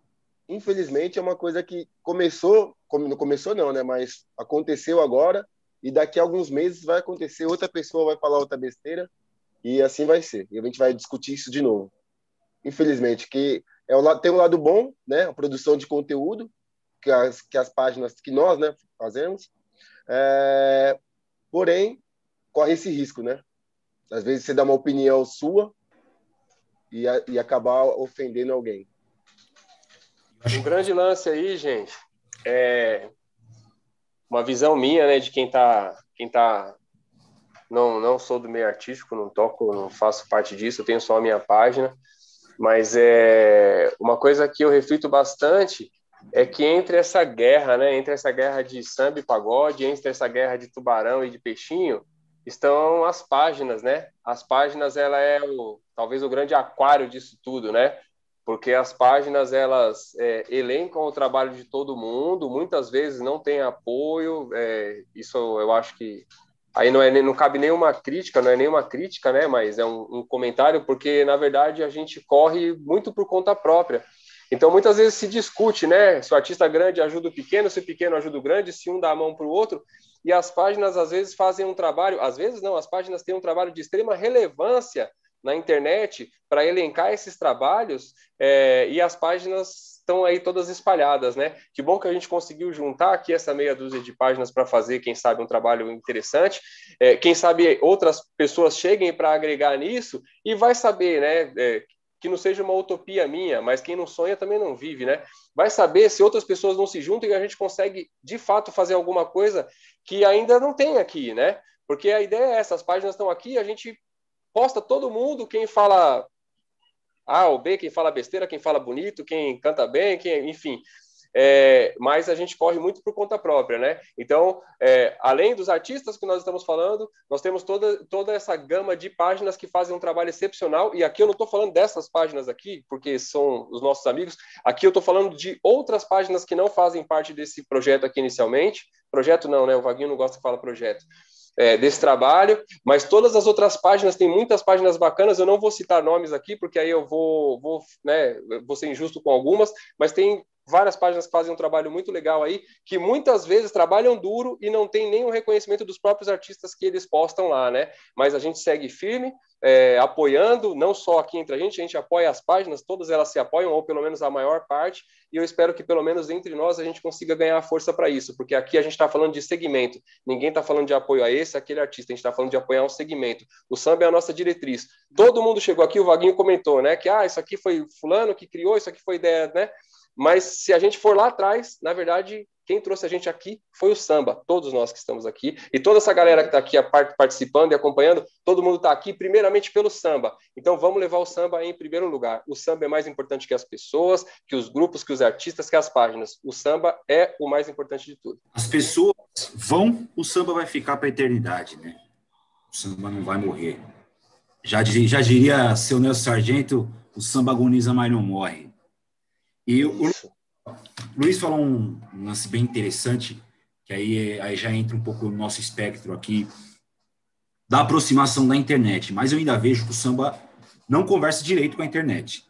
infelizmente, 0.48 1.18
é 1.18 1.22
uma 1.22 1.37
coisa 1.37 1.62
que 1.62 1.88
começou, 2.02 2.76
como 2.87 3.06
não 3.06 3.16
começou 3.16 3.54
não, 3.54 3.72
né? 3.72 3.82
Mas 3.82 4.26
aconteceu 4.37 5.00
agora 5.00 5.46
e 5.82 5.90
daqui 5.90 6.18
a 6.18 6.22
alguns 6.22 6.50
meses 6.50 6.84
vai 6.84 6.98
acontecer, 6.98 7.46
outra 7.46 7.68
pessoa 7.68 8.06
vai 8.06 8.16
falar 8.18 8.38
outra 8.38 8.56
besteira 8.56 9.11
e 9.62 9.82
assim 9.82 10.06
vai 10.06 10.22
ser. 10.22 10.48
E 10.50 10.58
a 10.58 10.62
gente 10.62 10.78
vai 10.78 10.94
discutir 10.94 11.34
isso 11.34 11.50
de 11.50 11.61
novo. 11.61 11.92
Infelizmente, 12.64 13.28
que 13.28 13.62
é 13.87 13.96
o 13.96 14.00
lado, 14.00 14.20
tem 14.20 14.30
um 14.30 14.37
lado 14.37 14.58
bom, 14.58 14.92
né? 15.06 15.24
A 15.24 15.32
produção 15.32 15.76
de 15.76 15.87
conteúdo 15.87 16.50
que 17.00 17.11
as, 17.11 17.42
que 17.42 17.56
as 17.56 17.68
páginas 17.68 18.14
que 18.14 18.30
nós, 18.30 18.58
né, 18.58 18.74
fazemos. 18.96 19.50
É, 20.08 20.98
porém, 21.50 22.02
corre 22.52 22.72
esse 22.72 22.90
risco, 22.90 23.22
né? 23.22 23.40
Às 24.11 24.24
vezes 24.24 24.44
você 24.44 24.54
dá 24.54 24.62
uma 24.62 24.74
opinião 24.74 25.24
sua 25.24 25.72
e, 26.90 27.06
a, 27.06 27.22
e 27.28 27.38
acabar 27.38 27.84
ofendendo 27.84 28.52
alguém. 28.52 28.88
Um 30.46 30.62
grande 30.62 30.92
lance 30.92 31.29
aí, 31.29 31.57
gente, 31.57 31.92
é 32.46 33.09
uma 34.31 34.44
visão 34.44 34.77
minha, 34.77 35.07
né, 35.07 35.18
de 35.18 35.31
quem 35.31 35.51
tá, 35.51 35.96
quem 36.14 36.29
tá 36.29 36.74
não, 37.70 38.01
não 38.01 38.18
sou 38.18 38.38
do 38.38 38.48
meio 38.48 38.66
artístico, 38.66 39.16
não 39.16 39.29
toco, 39.29 39.74
não 39.74 39.90
faço 39.90 40.29
parte 40.29 40.57
disso, 40.57 40.81
eu 40.81 40.85
tenho 40.85 41.01
só 41.01 41.18
a 41.18 41.20
minha 41.20 41.38
página, 41.38 41.94
mas 42.59 42.96
é 42.96 43.92
uma 44.01 44.16
coisa 44.16 44.48
que 44.48 44.64
eu 44.64 44.70
reflito 44.70 45.09
bastante 45.09 45.90
é 46.33 46.44
que 46.44 46.64
entre 46.64 46.96
essa 46.96 47.22
guerra, 47.24 47.77
né, 47.77 47.94
entre 47.94 48.12
essa 48.12 48.31
guerra 48.31 48.62
de 48.62 48.83
samba 48.83 49.20
e 49.20 49.24
pagode, 49.24 49.85
entre 49.85 50.11
essa 50.11 50.27
guerra 50.27 50.57
de 50.57 50.70
tubarão 50.70 51.24
e 51.24 51.31
de 51.31 51.38
peixinho, 51.38 52.05
estão 52.44 53.05
as 53.05 53.22
páginas, 53.22 53.83
né? 53.83 54.09
As 54.24 54.42
páginas, 54.42 54.96
ela 54.96 55.18
é 55.18 55.40
o, 55.42 55.81
talvez 55.94 56.22
o 56.22 56.29
grande 56.29 56.55
aquário 56.55 57.09
disso 57.09 57.38
tudo, 57.42 57.70
né? 57.70 57.96
Porque 58.48 58.72
as 58.72 58.94
páginas 58.94 59.52
elas 59.52 60.14
é, 60.18 60.42
elencam 60.48 61.02
o 61.02 61.12
trabalho 61.12 61.52
de 61.52 61.64
todo 61.64 61.94
mundo, 61.94 62.48
muitas 62.48 62.88
vezes 62.88 63.20
não 63.20 63.38
tem 63.38 63.61
apoio, 63.61 64.48
é, 64.54 65.02
isso 65.14 65.37
eu 65.61 65.70
acho 65.70 65.94
que 65.98 66.24
aí 66.74 66.90
não 66.90 67.02
é 67.02 67.11
não 67.20 67.34
cabe 67.34 67.58
nenhuma 67.58 67.92
crítica, 67.92 68.40
não 68.40 68.50
é 68.50 68.56
nenhuma 68.56 68.82
crítica, 68.82 69.34
né? 69.34 69.46
Mas 69.46 69.78
é 69.78 69.84
um, 69.84 70.00
um 70.11 70.26
comentário 70.26 70.82
porque 70.87 71.26
na 71.26 71.37
verdade 71.37 71.82
a 71.82 71.90
gente 71.90 72.24
corre 72.26 72.72
muito 72.72 73.12
por 73.12 73.26
conta 73.26 73.54
própria. 73.54 74.02
Então 74.50 74.70
muitas 74.70 74.96
vezes 74.96 75.12
se 75.12 75.28
discute, 75.28 75.87
né? 75.87 76.22
Se 76.22 76.32
o 76.32 76.37
artista 76.37 76.66
grande 76.66 77.02
ajuda 77.02 77.28
o 77.28 77.34
pequeno, 77.34 77.68
se 77.68 77.80
o 77.80 77.84
pequeno 77.84 78.16
ajuda 78.16 78.38
o 78.38 78.42
grande, 78.42 78.72
se 78.72 78.88
um 78.88 78.98
dá 78.98 79.11
a 79.11 79.14
mão 79.14 79.34
para 79.34 79.44
o 79.44 79.50
outro. 79.50 79.82
E 80.24 80.32
as 80.32 80.50
páginas 80.50 80.96
às 80.96 81.11
vezes 81.11 81.34
fazem 81.34 81.66
um 81.66 81.74
trabalho, 81.74 82.18
às 82.22 82.38
vezes 82.38 82.62
não, 82.62 82.76
as 82.76 82.88
páginas 82.88 83.22
têm 83.22 83.34
um 83.34 83.42
trabalho 83.42 83.74
de 83.74 83.82
extrema 83.82 84.14
relevância 84.14 85.11
na 85.42 85.55
internet 85.55 86.31
para 86.48 86.64
elencar 86.64 87.12
esses 87.12 87.38
trabalhos 87.38 88.14
é, 88.38 88.88
e 88.88 89.01
as 89.01 89.14
páginas 89.14 89.98
estão 89.98 90.24
aí 90.24 90.40
todas 90.40 90.70
espalhadas, 90.70 91.37
né? 91.37 91.55
Que 91.74 91.83
bom 91.83 91.98
que 91.98 92.09
a 92.09 92.12
gente 92.12 92.29
conseguiu 92.29 92.72
juntar 92.72 93.12
aqui 93.12 93.33
essa 93.33 93.53
meia 93.53 93.74
dúzia 93.74 94.01
de 94.01 94.16
páginas 94.16 94.51
para 94.51 94.64
fazer, 94.64 95.01
quem 95.01 95.14
sabe, 95.14 95.42
um 95.42 95.46
trabalho 95.46 95.90
interessante. 95.90 96.61
É, 96.98 97.14
quem 97.16 97.35
sabe 97.35 97.79
outras 97.83 98.22
pessoas 98.37 98.79
cheguem 98.79 99.12
para 99.12 99.33
agregar 99.33 99.77
nisso 99.77 100.22
e 100.44 100.55
vai 100.55 100.74
saber, 100.74 101.20
né? 101.20 101.53
É, 101.59 101.85
que 102.20 102.29
não 102.29 102.37
seja 102.37 102.64
uma 102.64 102.72
utopia 102.72 103.29
minha, 103.29 103.62
mas 103.62 103.81
quem 103.81 103.94
não 103.94 104.07
sonha 104.07 104.37
também 104.37 104.59
não 104.59 104.74
vive, 104.74 105.07
né? 105.07 105.22
Vai 105.55 105.70
saber 105.70 106.11
se 106.11 106.22
outras 106.22 106.42
pessoas 106.42 106.77
não 106.77 106.87
se 106.87 107.01
juntam 107.01 107.29
e 107.29 107.35
a 107.35 107.40
gente 107.40 107.57
consegue, 107.57 108.11
de 108.24 108.38
fato, 108.38 108.72
fazer 108.72 108.94
alguma 108.94 109.24
coisa 109.24 109.68
que 110.05 110.24
ainda 110.24 110.59
não 110.59 110.74
tem 110.74 110.98
aqui, 110.98 111.33
né? 111.33 111.61
Porque 111.87 112.11
a 112.11 112.20
ideia 112.20 112.44
é 112.44 112.59
essa, 112.59 112.74
as 112.74 112.83
páginas 112.83 113.14
estão 113.14 113.31
aqui, 113.31 113.57
a 113.57 113.62
gente 113.62 113.96
posta 114.52 114.80
todo 114.80 115.11
mundo, 115.11 115.46
quem 115.46 115.66
fala 115.66 116.26
A 117.26 117.46
ou 117.46 117.58
B, 117.58 117.78
quem 117.78 117.90
fala 117.90 118.11
besteira, 118.11 118.46
quem 118.46 118.58
fala 118.58 118.78
bonito, 118.78 119.24
quem 119.24 119.58
canta 119.61 119.87
bem, 119.87 120.18
quem, 120.18 120.48
enfim. 120.48 120.80
É, 121.34 121.94
mas 121.98 122.28
a 122.28 122.34
gente 122.34 122.56
corre 122.56 122.78
muito 122.78 123.02
por 123.02 123.14
conta 123.14 123.38
própria, 123.38 123.78
né? 123.78 124.00
Então, 124.16 124.62
é, 124.80 125.16
além 125.20 125.54
dos 125.54 125.68
artistas 125.68 126.16
que 126.16 126.26
nós 126.26 126.38
estamos 126.38 126.64
falando, 126.64 127.11
nós 127.30 127.40
temos 127.40 127.62
toda, 127.62 128.04
toda 128.06 128.32
essa 128.32 128.56
gama 128.56 128.96
de 128.96 129.11
páginas 129.11 129.56
que 129.56 129.66
fazem 129.66 129.94
um 129.94 130.00
trabalho 130.00 130.30
excepcional, 130.30 130.94
e 130.94 131.04
aqui 131.04 131.22
eu 131.22 131.26
não 131.26 131.32
estou 131.32 131.46
falando 131.46 131.72
dessas 131.72 132.08
páginas 132.08 132.48
aqui, 132.48 132.84
porque 132.88 133.18
são 133.18 133.68
os 133.70 133.82
nossos 133.82 134.06
amigos, 134.06 134.37
aqui 134.64 134.87
eu 134.87 134.90
estou 134.90 135.02
falando 135.02 135.37
de 135.37 135.58
outras 135.62 136.04
páginas 136.04 136.44
que 136.44 136.54
não 136.54 136.68
fazem 136.68 137.04
parte 137.04 137.32
desse 137.34 137.66
projeto 137.68 138.06
aqui 138.06 138.20
inicialmente, 138.20 138.87
projeto 139.11 139.48
não, 139.48 139.66
né? 139.66 139.76
O 139.76 139.82
Vaguinho 139.82 140.08
não 140.08 140.16
gosta 140.16 140.38
que 140.38 140.42
fala 140.42 140.58
projeto, 140.58 141.04
é, 141.59 141.77
desse 141.77 142.01
trabalho, 142.01 142.62
mas 142.85 143.05
todas 143.05 143.35
as 143.35 143.47
outras 143.47 143.77
páginas, 143.77 144.14
tem 144.14 144.29
muitas 144.29 144.62
páginas 144.62 144.97
bacanas, 144.97 145.38
eu 145.38 145.47
não 145.47 145.59
vou 145.59 145.73
citar 145.73 146.03
nomes 146.03 146.33
aqui, 146.33 146.57
porque 146.57 146.79
aí 146.79 146.88
eu 146.88 147.05
vou, 147.05 147.61
vou, 147.61 147.83
né, 148.05 148.37
vou 148.64 148.77
ser 148.77 148.88
injusto 148.88 149.21
com 149.21 149.31
algumas, 149.31 149.73
mas 149.99 150.12
tem 150.12 150.44
várias 150.68 150.96
páginas 150.96 151.26
que 151.26 151.33
fazem 151.33 151.52
um 151.52 151.57
trabalho 151.57 151.90
muito 151.90 152.12
legal 152.12 152.42
aí, 152.42 152.62
que 152.85 152.98
muitas 152.98 153.46
vezes 153.46 153.72
trabalham 153.72 154.16
duro 154.16 154.59
e 154.61 154.70
não 154.70 154.87
tem 154.87 155.11
nenhum 155.11 155.31
reconhecimento 155.31 155.85
dos 155.85 155.98
próprios 155.98 156.28
artistas 156.28 156.74
que 156.74 156.87
eles 156.87 157.09
postam 157.09 157.48
lá, 157.48 157.70
né? 157.70 157.90
Mas 158.16 158.35
a 158.35 158.38
gente 158.38 158.59
segue 158.59 158.88
firme, 158.88 159.33
é, 159.62 159.98
apoiando, 159.98 160.74
não 160.74 160.94
só 160.94 161.18
aqui 161.18 161.38
entre 161.38 161.54
a 161.54 161.59
gente, 161.59 161.81
a 161.81 161.83
gente 161.83 161.96
apoia 161.96 162.31
as 162.31 162.40
páginas, 162.40 162.83
todas 162.83 163.11
elas 163.11 163.28
se 163.28 163.38
apoiam, 163.38 163.72
ou 163.72 163.83
pelo 163.83 164.02
menos 164.02 164.22
a 164.22 164.31
maior 164.31 164.66
parte, 164.68 165.02
e 165.33 165.37
eu 165.37 165.44
espero 165.44 165.74
que 165.74 165.83
pelo 165.83 166.02
menos 166.02 166.31
entre 166.31 166.54
nós 166.54 166.78
a 166.78 166.85
gente 166.85 167.02
consiga 167.02 167.35
ganhar 167.35 167.61
força 167.62 167.92
para 167.92 168.09
isso, 168.09 168.37
porque 168.37 168.54
aqui 168.54 168.78
a 168.78 168.83
gente 168.83 168.92
está 168.92 169.09
falando 169.09 169.33
de 169.33 169.42
segmento, 169.42 169.98
ninguém 170.26 170.48
está 170.48 170.62
falando 170.62 170.87
de 170.87 170.94
apoio 170.94 171.24
a 171.24 171.31
esse, 171.31 171.57
aquele 171.57 171.81
artista, 171.81 172.12
a 172.12 172.14
gente 172.14 172.20
está 172.20 172.33
falando 172.33 172.50
de 172.50 172.57
apoiar 172.57 172.85
um 172.85 172.88
segmento. 172.88 173.44
O 173.68 173.76
samba 173.76 174.04
é 174.04 174.09
a 174.09 174.11
nossa 174.11 174.33
diretriz. 174.33 174.87
Todo 175.16 175.42
mundo 175.42 175.61
chegou 175.61 175.85
aqui, 175.85 175.98
o 175.98 176.04
Vaguinho 176.04 176.35
comentou, 176.35 176.81
né, 176.81 176.96
que 176.96 177.09
ah, 177.09 177.26
isso 177.26 177.40
aqui 177.40 177.57
foi 177.57 177.85
fulano 178.00 178.35
que 178.35 178.46
criou, 178.46 178.76
isso 178.76 178.88
aqui 178.88 179.00
foi 179.02 179.16
ideia, 179.16 179.50
né? 179.54 179.70
Mas 180.18 180.42
se 180.44 180.72
a 180.72 180.81
gente 180.81 180.98
for 180.98 181.16
lá 181.16 181.28
atrás, 181.28 181.78
na 181.81 181.92
verdade, 181.92 182.44
quem 182.66 182.81
trouxe 182.81 183.07
a 183.07 183.09
gente 183.09 183.28
aqui 183.28 183.61
foi 183.72 183.92
o 183.92 183.96
samba, 183.96 184.42
todos 184.46 184.72
nós 184.72 184.90
que 184.90 184.98
estamos 184.98 185.24
aqui, 185.24 185.57
e 185.72 185.78
toda 185.78 185.98
essa 185.98 186.12
galera 186.12 186.42
que 186.42 186.48
está 186.48 186.59
aqui 186.59 186.76
participando 187.16 187.70
e 187.70 187.74
acompanhando, 187.76 188.24
todo 188.44 188.62
mundo 188.62 188.76
está 188.76 188.90
aqui 188.90 189.12
primeiramente 189.12 189.72
pelo 189.72 189.88
samba. 189.88 190.37
Então 190.57 190.76
vamos 190.76 191.00
levar 191.00 191.18
o 191.18 191.24
samba 191.24 191.64
em 191.64 191.72
primeiro 191.72 192.09
lugar. 192.09 192.42
O 192.48 192.57
samba 192.57 192.85
é 192.85 192.88
mais 192.88 193.07
importante 193.07 193.46
que 193.46 193.54
as 193.54 193.64
pessoas, 193.64 194.26
que 194.46 194.57
os 194.57 194.68
grupos, 194.68 195.04
que 195.04 195.12
os 195.12 195.22
artistas, 195.22 195.70
que 195.70 195.76
as 195.76 195.88
páginas. 195.88 196.40
O 196.44 196.52
samba 196.52 196.98
é 197.09 197.37
o 197.40 197.48
mais 197.48 197.68
importante 197.68 198.04
de 198.04 198.16
tudo. 198.16 198.40
As 198.52 198.66
pessoas 198.66 199.14
vão, 199.54 200.09
o 200.16 200.24
samba 200.24 200.52
vai 200.52 200.66
ficar 200.66 200.96
para 200.96 201.07
a 201.07 201.11
eternidade, 201.11 201.76
né? 201.76 201.96
O 202.70 202.76
samba 202.76 203.09
não 203.09 203.22
vai 203.22 203.38
morrer. 203.38 203.81
Já, 204.64 204.83
já 204.83 205.20
diria 205.20 205.76
seu 205.76 206.00
Nelson 206.00 206.24
Sargento, 206.24 206.88
o 207.16 207.20
samba 207.22 207.52
agoniza, 207.52 207.94
mas 207.94 208.11
não 208.11 208.20
morre. 208.20 208.67
E 209.68 209.85
o, 209.85 210.11
Luiz 211.14 211.38
falou 211.38 211.61
um, 211.61 212.00
lance 212.24 212.48
bem 212.48 212.62
interessante, 212.62 213.38
que 213.85 213.92
aí, 213.92 214.40
aí 214.40 214.57
já 214.57 214.72
entra 214.72 214.96
um 214.96 215.00
pouco 215.00 215.26
no 215.26 215.37
nosso 215.37 215.61
espectro 215.61 216.14
aqui, 216.14 216.48
da 217.68 217.83
aproximação 217.83 218.48
da 218.48 218.57
internet. 218.57 219.12
Mas 219.12 219.31
eu 219.31 219.38
ainda 219.38 219.59
vejo 219.59 219.85
que 219.85 219.90
o 219.90 219.94
samba 219.94 220.40
não 220.88 221.04
conversa 221.04 221.44
direito 221.44 221.76
com 221.76 221.83
a 221.83 221.87
internet. 221.87 222.46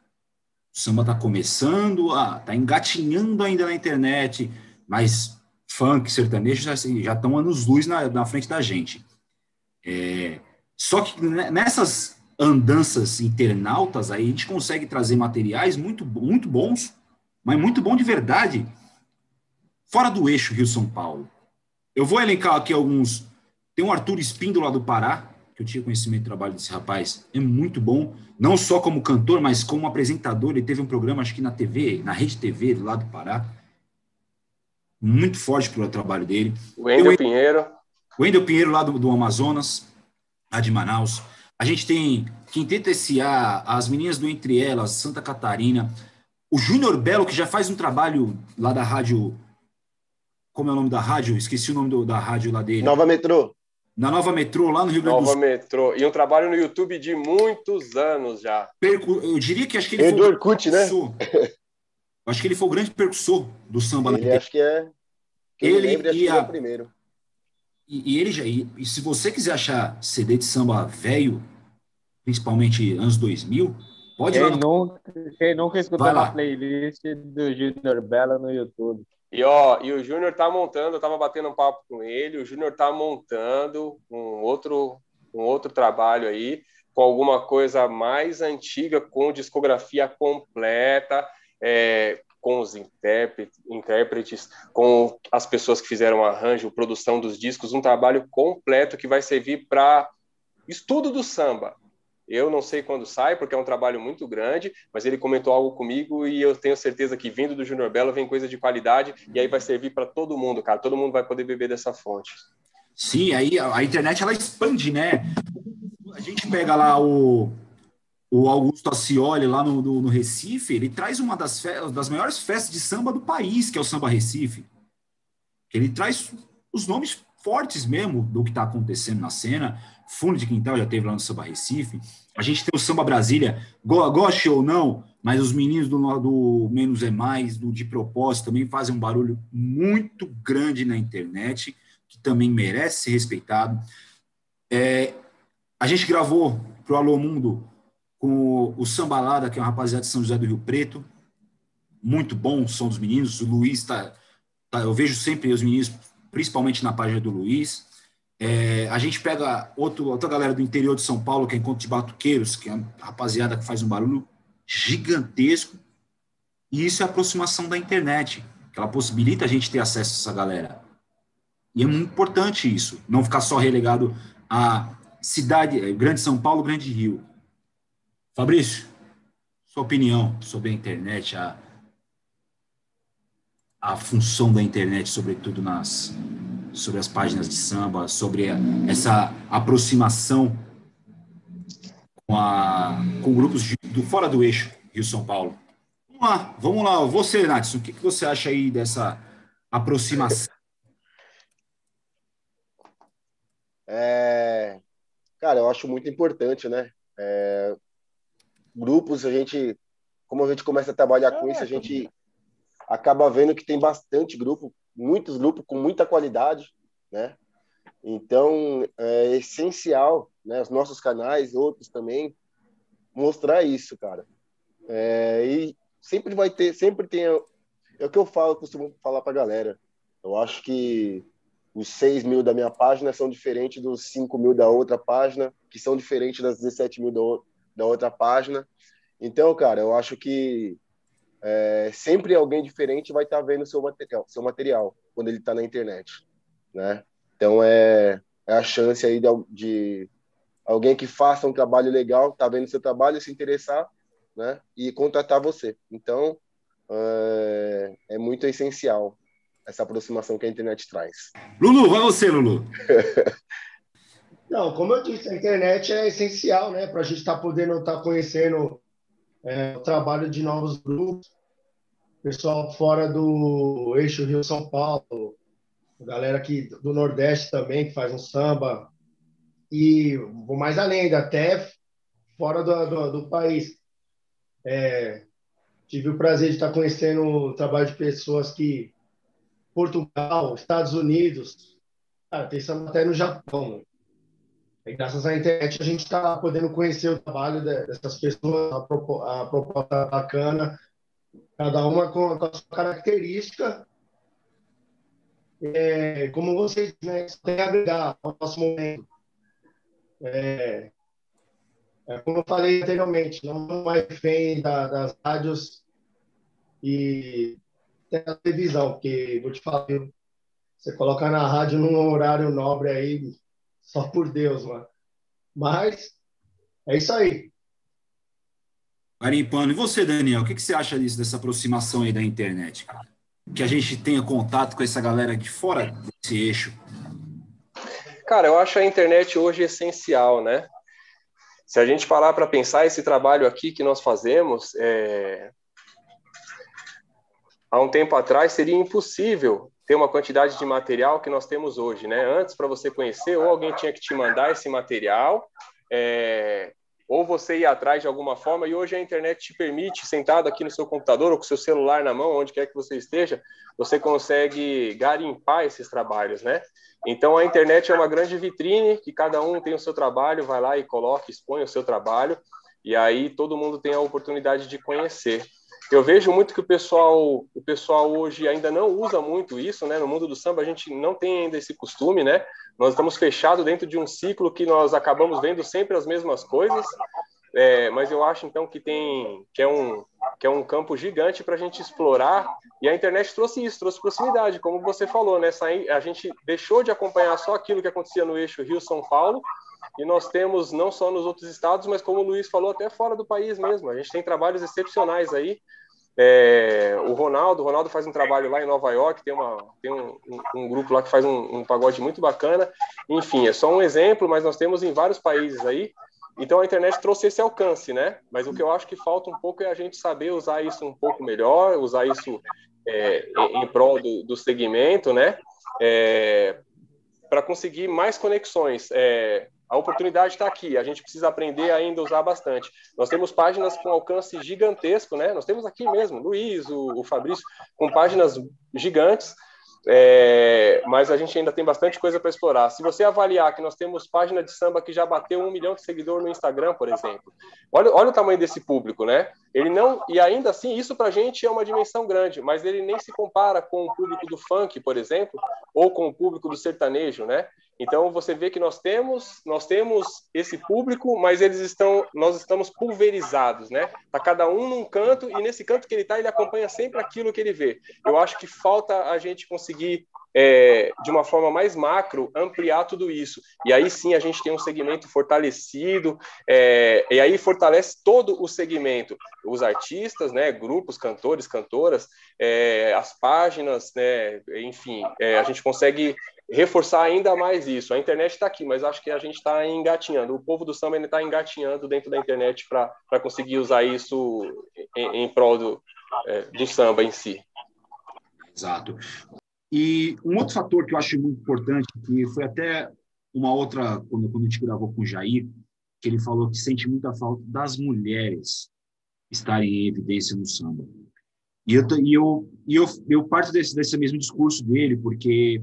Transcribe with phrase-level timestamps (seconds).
[0.72, 4.48] O samba está começando, está engatinhando ainda na internet,
[4.86, 5.36] mas
[5.68, 9.04] funk, sertanejo já, estão anos-luz na, na frente da gente.
[9.84, 10.38] É,
[10.76, 16.96] só que nessas andanças internautas aí, a gente consegue trazer materiais muito, muito bons
[17.48, 18.66] mas muito bom de verdade,
[19.86, 21.26] fora do eixo Rio-São Paulo.
[21.96, 23.26] Eu vou elencar aqui alguns.
[23.74, 27.40] Tem o Arthur Espíndola do Pará, que eu tinha conhecimento do trabalho desse rapaz, é
[27.40, 30.50] muito bom, não só como cantor, mas como apresentador.
[30.50, 33.46] Ele teve um programa, acho que na TV, na Rede TV, lá do Pará.
[35.00, 36.52] Muito forte pelo trabalho dele.
[36.76, 37.66] O Wendel Pinheiro.
[38.18, 39.86] O Wendel Pinheiro, lá do, do Amazonas,
[40.52, 41.22] lá de Manaus.
[41.58, 45.90] A gente tem Quinteto S.A., as meninas do Entre Elas, Santa Catarina.
[46.50, 49.38] O Júnior Belo, que já faz um trabalho lá da rádio.
[50.52, 51.36] Como é o nome da rádio?
[51.36, 52.82] Esqueci o nome do, da rádio lá dele.
[52.82, 53.54] Nova Metrô.
[53.96, 55.34] Na Nova Metrô, lá no Rio Grande do Sul.
[55.34, 55.94] Nova Metrô.
[55.96, 58.68] E um trabalho no YouTube de muitos anos já.
[58.80, 59.20] Percu...
[59.22, 60.28] Eu diria que acho que ele Edu foi.
[60.28, 60.88] Orkut, né?
[62.26, 64.88] acho que ele foi o grande percussor do samba ele acho que é.
[65.58, 66.44] Que ele lembro, e a...
[66.44, 66.90] primeiro.
[67.88, 68.44] E, e ele já.
[68.44, 71.42] E, e se você quiser achar CD de samba velho,
[72.24, 73.74] principalmente anos 2000,
[74.18, 75.00] Pode quem, nunca,
[75.38, 79.06] quem nunca escutou a playlist do Junior Bela no YouTube?
[79.30, 82.44] E ó, e o Júnior tá montando, eu tava batendo um papo com ele, o
[82.44, 85.00] Júnior tá montando um outro,
[85.32, 91.24] um outro trabalho aí, com alguma coisa mais antiga, com discografia completa,
[91.62, 97.80] é, com os intérpretes, com as pessoas que fizeram o arranjo, produção dos discos, um
[97.80, 100.10] trabalho completo que vai servir para
[100.66, 101.76] estudo do samba,
[102.28, 105.72] eu não sei quando sai, porque é um trabalho muito grande, mas ele comentou algo
[105.72, 109.40] comigo e eu tenho certeza que vindo do Junior Belo vem coisa de qualidade e
[109.40, 110.78] aí vai servir para todo mundo, cara.
[110.78, 112.34] Todo mundo vai poder beber dessa fonte.
[112.94, 115.24] Sim, aí a, internet ela expande, né?
[116.14, 117.50] A gente pega lá o,
[118.30, 122.72] o Augusto Ascioli lá no, no, no Recife, ele traz uma das, das maiores festas
[122.72, 124.66] de samba do país, que é o Samba Recife.
[125.72, 126.32] Ele traz
[126.72, 129.80] os nomes fortes mesmo do que está acontecendo na cena.
[130.08, 132.00] Fundo de Quintal já teve lá no Samba Recife.
[132.36, 137.02] A gente tem o Samba Brasília, goste ou não, mas os meninos do, do Menos
[137.02, 141.76] é Mais, do De Propósito, também fazem um barulho muito grande na internet,
[142.08, 143.78] que também merece ser respeitado.
[144.70, 145.14] É,
[145.78, 147.68] a gente gravou para o Alô Mundo
[148.18, 151.04] com o Sambalada, que é uma rapaziada de São José do Rio Preto.
[152.02, 153.40] Muito bom o som dos meninos.
[153.40, 154.14] O Luiz está.
[154.70, 155.90] Tá, eu vejo sempre os meninos
[156.30, 157.86] principalmente na página do Luiz.
[158.40, 161.80] É, a gente pega outro, outra galera do interior de São Paulo, que é Encontro
[161.80, 164.26] de Batuqueiros, que é uma rapaziada que faz um barulho
[164.66, 165.76] gigantesco.
[166.70, 170.18] E isso é a aproximação da internet, que ela possibilita a gente ter acesso a
[170.20, 170.80] essa galera.
[171.74, 174.14] E é muito importante isso, não ficar só relegado
[174.48, 177.24] a cidade, é, Grande São Paulo, Grande Rio.
[178.34, 178.86] Fabrício,
[179.66, 181.56] sua opinião sobre a internet, a,
[183.80, 186.14] a função da internet, sobretudo nas
[186.72, 188.46] sobre as páginas de samba, sobre
[188.88, 190.56] essa aproximação
[192.14, 195.58] com, a, com grupos de, do fora do eixo Rio São Paulo.
[196.08, 197.04] Vamos lá, vamos lá.
[197.04, 199.18] Você, Natson, o que, que você acha aí dessa
[199.70, 200.52] aproximação?
[203.86, 204.80] É,
[205.40, 206.90] cara, eu acho muito importante, né?
[207.18, 207.76] É,
[208.74, 209.78] grupos, a gente,
[210.26, 212.10] como a gente começa a trabalhar com isso, a gente
[212.86, 216.74] acaba vendo que tem bastante grupo, muitos grupos com muita qualidade,
[217.10, 217.36] né?
[218.02, 222.34] Então, é essencial, né, os nossos canais, outros também,
[223.14, 224.26] mostrar isso, cara.
[224.88, 229.32] É, e sempre vai ter, sempre tem, é o que eu falo, costumo falar pra
[229.32, 229.78] galera.
[230.22, 231.24] Eu acho que
[231.74, 235.78] os 6 mil da minha página são diferentes dos 5 mil da outra página, que
[235.78, 237.20] são diferentes das 17 mil da,
[237.76, 238.66] da outra página.
[239.20, 240.76] Então, cara, eu acho que
[241.42, 245.54] é, sempre alguém diferente vai estar tá vendo seu material, seu material quando ele está
[245.54, 246.26] na internet,
[246.74, 247.02] né?
[247.36, 250.10] Então é, é a chance aí de, de,
[250.64, 253.88] alguém que faça um trabalho legal, tá vendo seu trabalho, se interessar,
[254.36, 254.60] né?
[254.76, 255.76] E contratar você.
[255.90, 256.36] Então
[256.90, 259.16] é, é muito essencial
[259.66, 261.30] essa aproximação que a internet traz.
[261.60, 262.66] Lulu, vai você, Lulu.
[264.48, 267.78] Não, como eu disse, a internet é essencial, né, para a gente estar tá podendo
[267.78, 268.80] estar tá conhecendo
[269.48, 271.30] é, o trabalho de novos grupos,
[272.22, 275.36] pessoal fora do eixo Rio São Paulo,
[275.98, 278.92] galera aqui do Nordeste também que faz um samba
[279.72, 281.66] e vou mais além, até
[282.36, 283.78] fora do, do, do país.
[284.66, 285.24] É,
[285.86, 288.92] tive o prazer de estar conhecendo o trabalho de pessoas que
[289.72, 291.78] Portugal, Estados Unidos,
[292.30, 293.82] cara, tem samba até no Japão.
[294.88, 300.06] E graças à internet a gente está podendo conhecer o trabalho dessas pessoas, a, proposta
[300.06, 300.80] bacana,
[301.58, 303.86] cada uma com, a sua característica.
[305.60, 309.06] É, como vocês né, tem a agregar ao nosso momento.
[310.22, 310.90] É,
[312.06, 315.84] é, como eu falei anteriormente, não mais refém da, das rádios
[316.82, 317.58] e
[318.10, 319.86] da televisão, porque vou te falar,
[320.78, 323.36] você coloca na rádio num horário nobre aí,
[323.88, 324.86] só por Deus, mano.
[325.56, 326.10] Mas
[326.86, 327.50] é isso aí.
[329.20, 332.84] Garimpano, e você, Daniel, o que, que você acha disso, dessa aproximação aí da internet,
[332.84, 333.08] cara?
[333.54, 335.90] Que a gente tenha contato com essa galera de fora
[336.22, 336.72] desse eixo.
[338.26, 340.68] Cara, eu acho a internet hoje essencial, né?
[341.66, 345.50] Se a gente parar para pensar esse trabalho aqui que nós fazemos, é...
[347.70, 352.06] há um tempo atrás seria impossível ter uma quantidade de material que nós temos hoje,
[352.06, 352.24] né?
[352.24, 355.48] Antes, para você conhecer, ou alguém tinha que te mandar esse material,
[355.90, 356.72] é,
[357.08, 360.62] ou você ir atrás de alguma forma, e hoje a internet te permite, sentado aqui
[360.62, 363.42] no seu computador ou com seu celular na mão, onde quer que você esteja,
[363.78, 366.60] você consegue garimpar esses trabalhos, né?
[367.06, 370.60] Então a internet é uma grande vitrine que cada um tem o seu trabalho, vai
[370.60, 372.36] lá e coloca, expõe o seu trabalho,
[372.84, 375.46] e aí todo mundo tem a oportunidade de conhecer.
[375.90, 379.98] Eu vejo muito que o pessoal, o pessoal hoje ainda não usa muito isso, né?
[379.98, 382.44] No mundo do samba a gente não tem ainda esse costume, né?
[382.78, 386.84] Nós estamos fechados dentro de um ciclo que nós acabamos vendo sempre as mesmas coisas.
[387.54, 390.04] É, mas eu acho então que tem que é um
[390.38, 392.46] que é um campo gigante para a gente explorar
[392.82, 395.48] e a internet trouxe isso, trouxe proximidade, como você falou, né?
[395.90, 399.40] A gente deixou de acompanhar só aquilo que acontecia no eixo Rio São Paulo
[399.98, 403.16] e nós temos não só nos outros estados, mas como o Luiz falou, até fora
[403.16, 403.90] do país mesmo.
[403.90, 405.58] A gente tem trabalhos excepcionais aí
[406.20, 409.92] é, o Ronaldo, o Ronaldo faz um trabalho lá em Nova York, tem, uma, tem
[409.92, 412.68] um, um, um grupo lá que faz um, um, pagode muito bacana.
[413.08, 415.92] Enfim, é só um exemplo, mas nós temos em vários países aí.
[416.36, 418.18] Então a internet trouxe esse alcance, né?
[418.32, 420.84] Mas o que eu acho que falta um pouco é a gente saber usar isso
[420.84, 422.42] um pouco melhor, usar isso
[422.84, 425.38] é, em, prol do, do segmento, né?
[425.80, 426.58] É,
[427.30, 428.88] para conseguir mais conexões.
[428.90, 432.70] É, a oportunidade está aqui, a gente precisa aprender ainda a usar bastante.
[432.96, 435.32] Nós temos páginas com alcance gigantesco, né?
[435.32, 437.44] Nós temos aqui mesmo, Luiz, o, o Fabrício,
[437.76, 438.38] com páginas
[438.74, 439.34] gigantes,
[439.86, 442.70] é, mas a gente ainda tem bastante coisa para explorar.
[442.70, 445.82] Se você avaliar que nós temos página de samba que já bateu um milhão de
[445.82, 447.32] seguidores no Instagram, por exemplo,
[447.72, 449.30] olha, olha o tamanho desse público, né?
[449.54, 452.82] Ele não e ainda assim isso para a gente é uma dimensão grande, mas ele
[452.82, 455.40] nem se compara com o público do funk, por exemplo,
[455.74, 457.48] ou com o público do sertanejo, né?
[457.80, 462.68] Então você vê que nós temos, nós temos esse público, mas eles estão, nós estamos
[462.70, 463.88] pulverizados, né?
[464.10, 467.32] Tá cada um num canto e nesse canto que ele tá, ele acompanha sempre aquilo
[467.32, 467.80] que ele vê.
[468.04, 470.08] Eu acho que falta a gente conseguir
[470.40, 473.42] é, de uma forma mais macro, ampliar tudo isso.
[473.66, 476.16] E aí sim a gente tem um segmento fortalecido,
[476.48, 479.18] é, e aí fortalece todo o segmento.
[479.44, 482.06] Os artistas, né, grupos, cantores, cantoras,
[482.40, 486.14] é, as páginas, né, enfim, é, a gente consegue
[486.48, 487.92] reforçar ainda mais isso.
[487.92, 490.36] A internet está aqui, mas acho que a gente está engatinhando.
[490.36, 494.40] O povo do samba está engatinhando dentro da internet para conseguir usar isso
[494.96, 495.82] em, em prol do,
[496.28, 497.42] é, do samba em si.
[498.56, 498.96] Exato.
[499.70, 502.90] E um outro fator que eu acho muito importante, que foi até
[503.34, 505.46] uma outra, quando, quando a gente gravou com o Jair,
[506.00, 508.70] que ele falou que sente muita falta das mulheres
[509.30, 510.86] estarem em evidência no samba.
[511.66, 515.62] E eu, e eu, e eu, eu parto desse, desse mesmo discurso dele, porque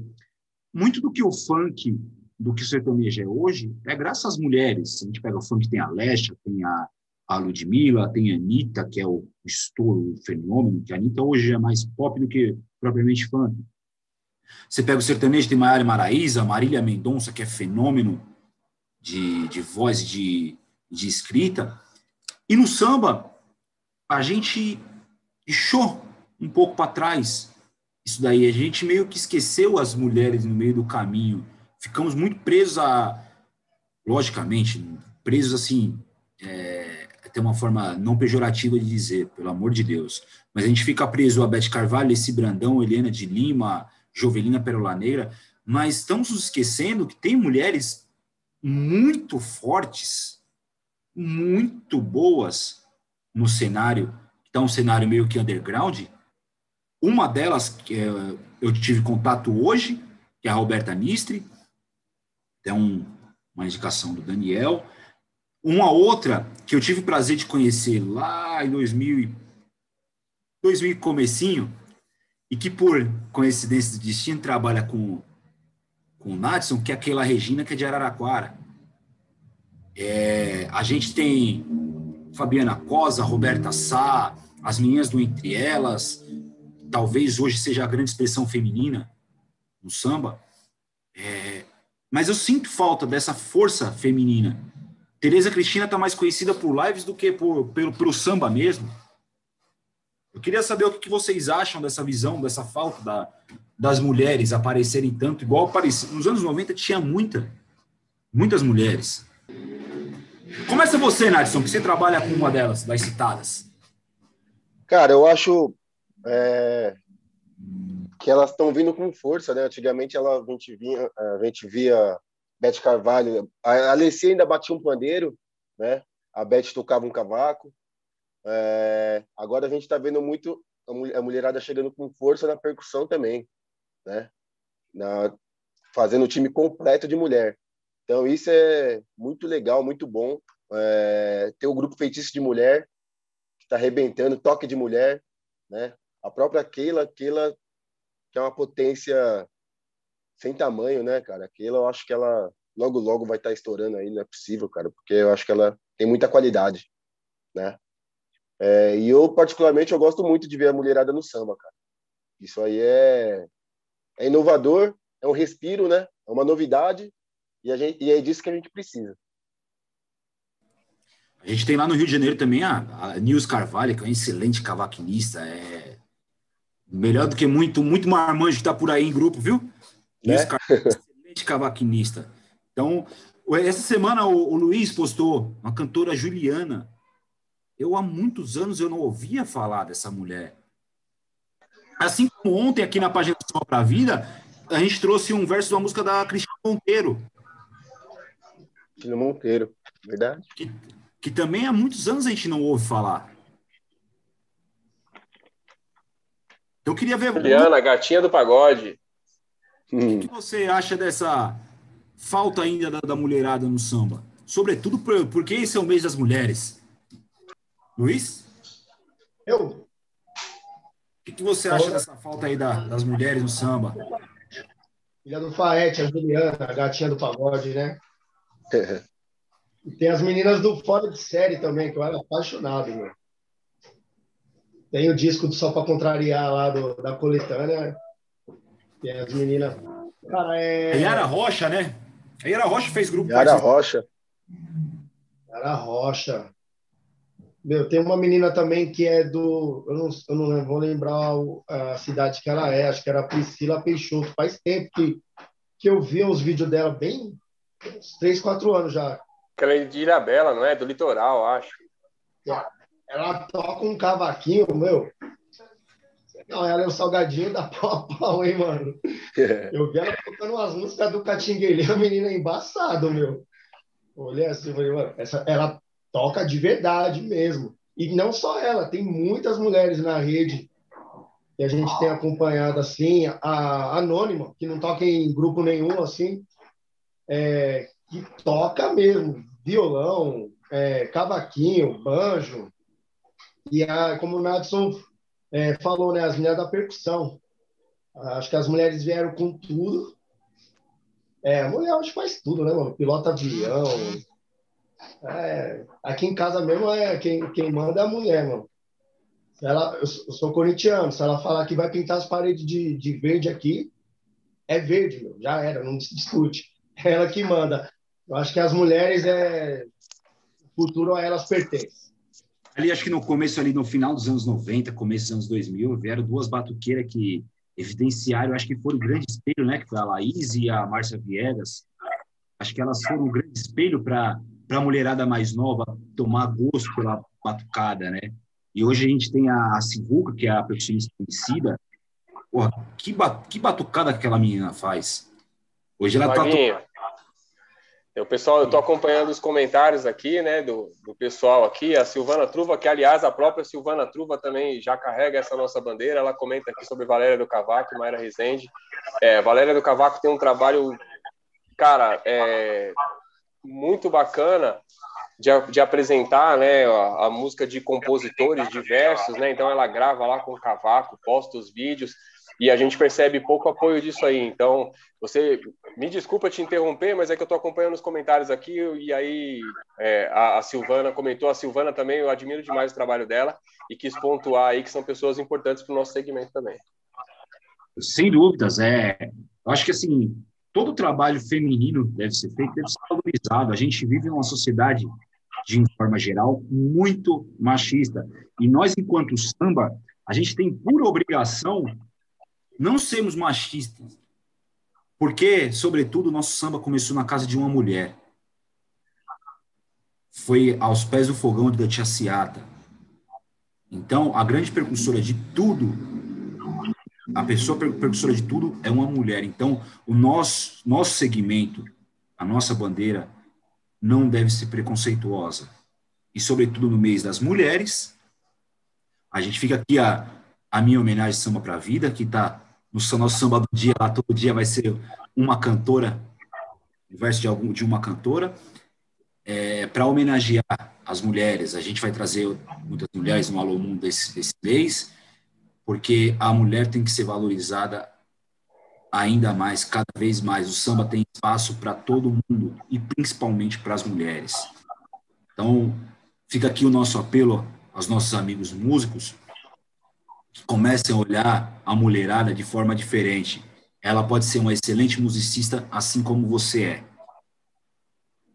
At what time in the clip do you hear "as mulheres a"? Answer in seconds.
441.04-441.80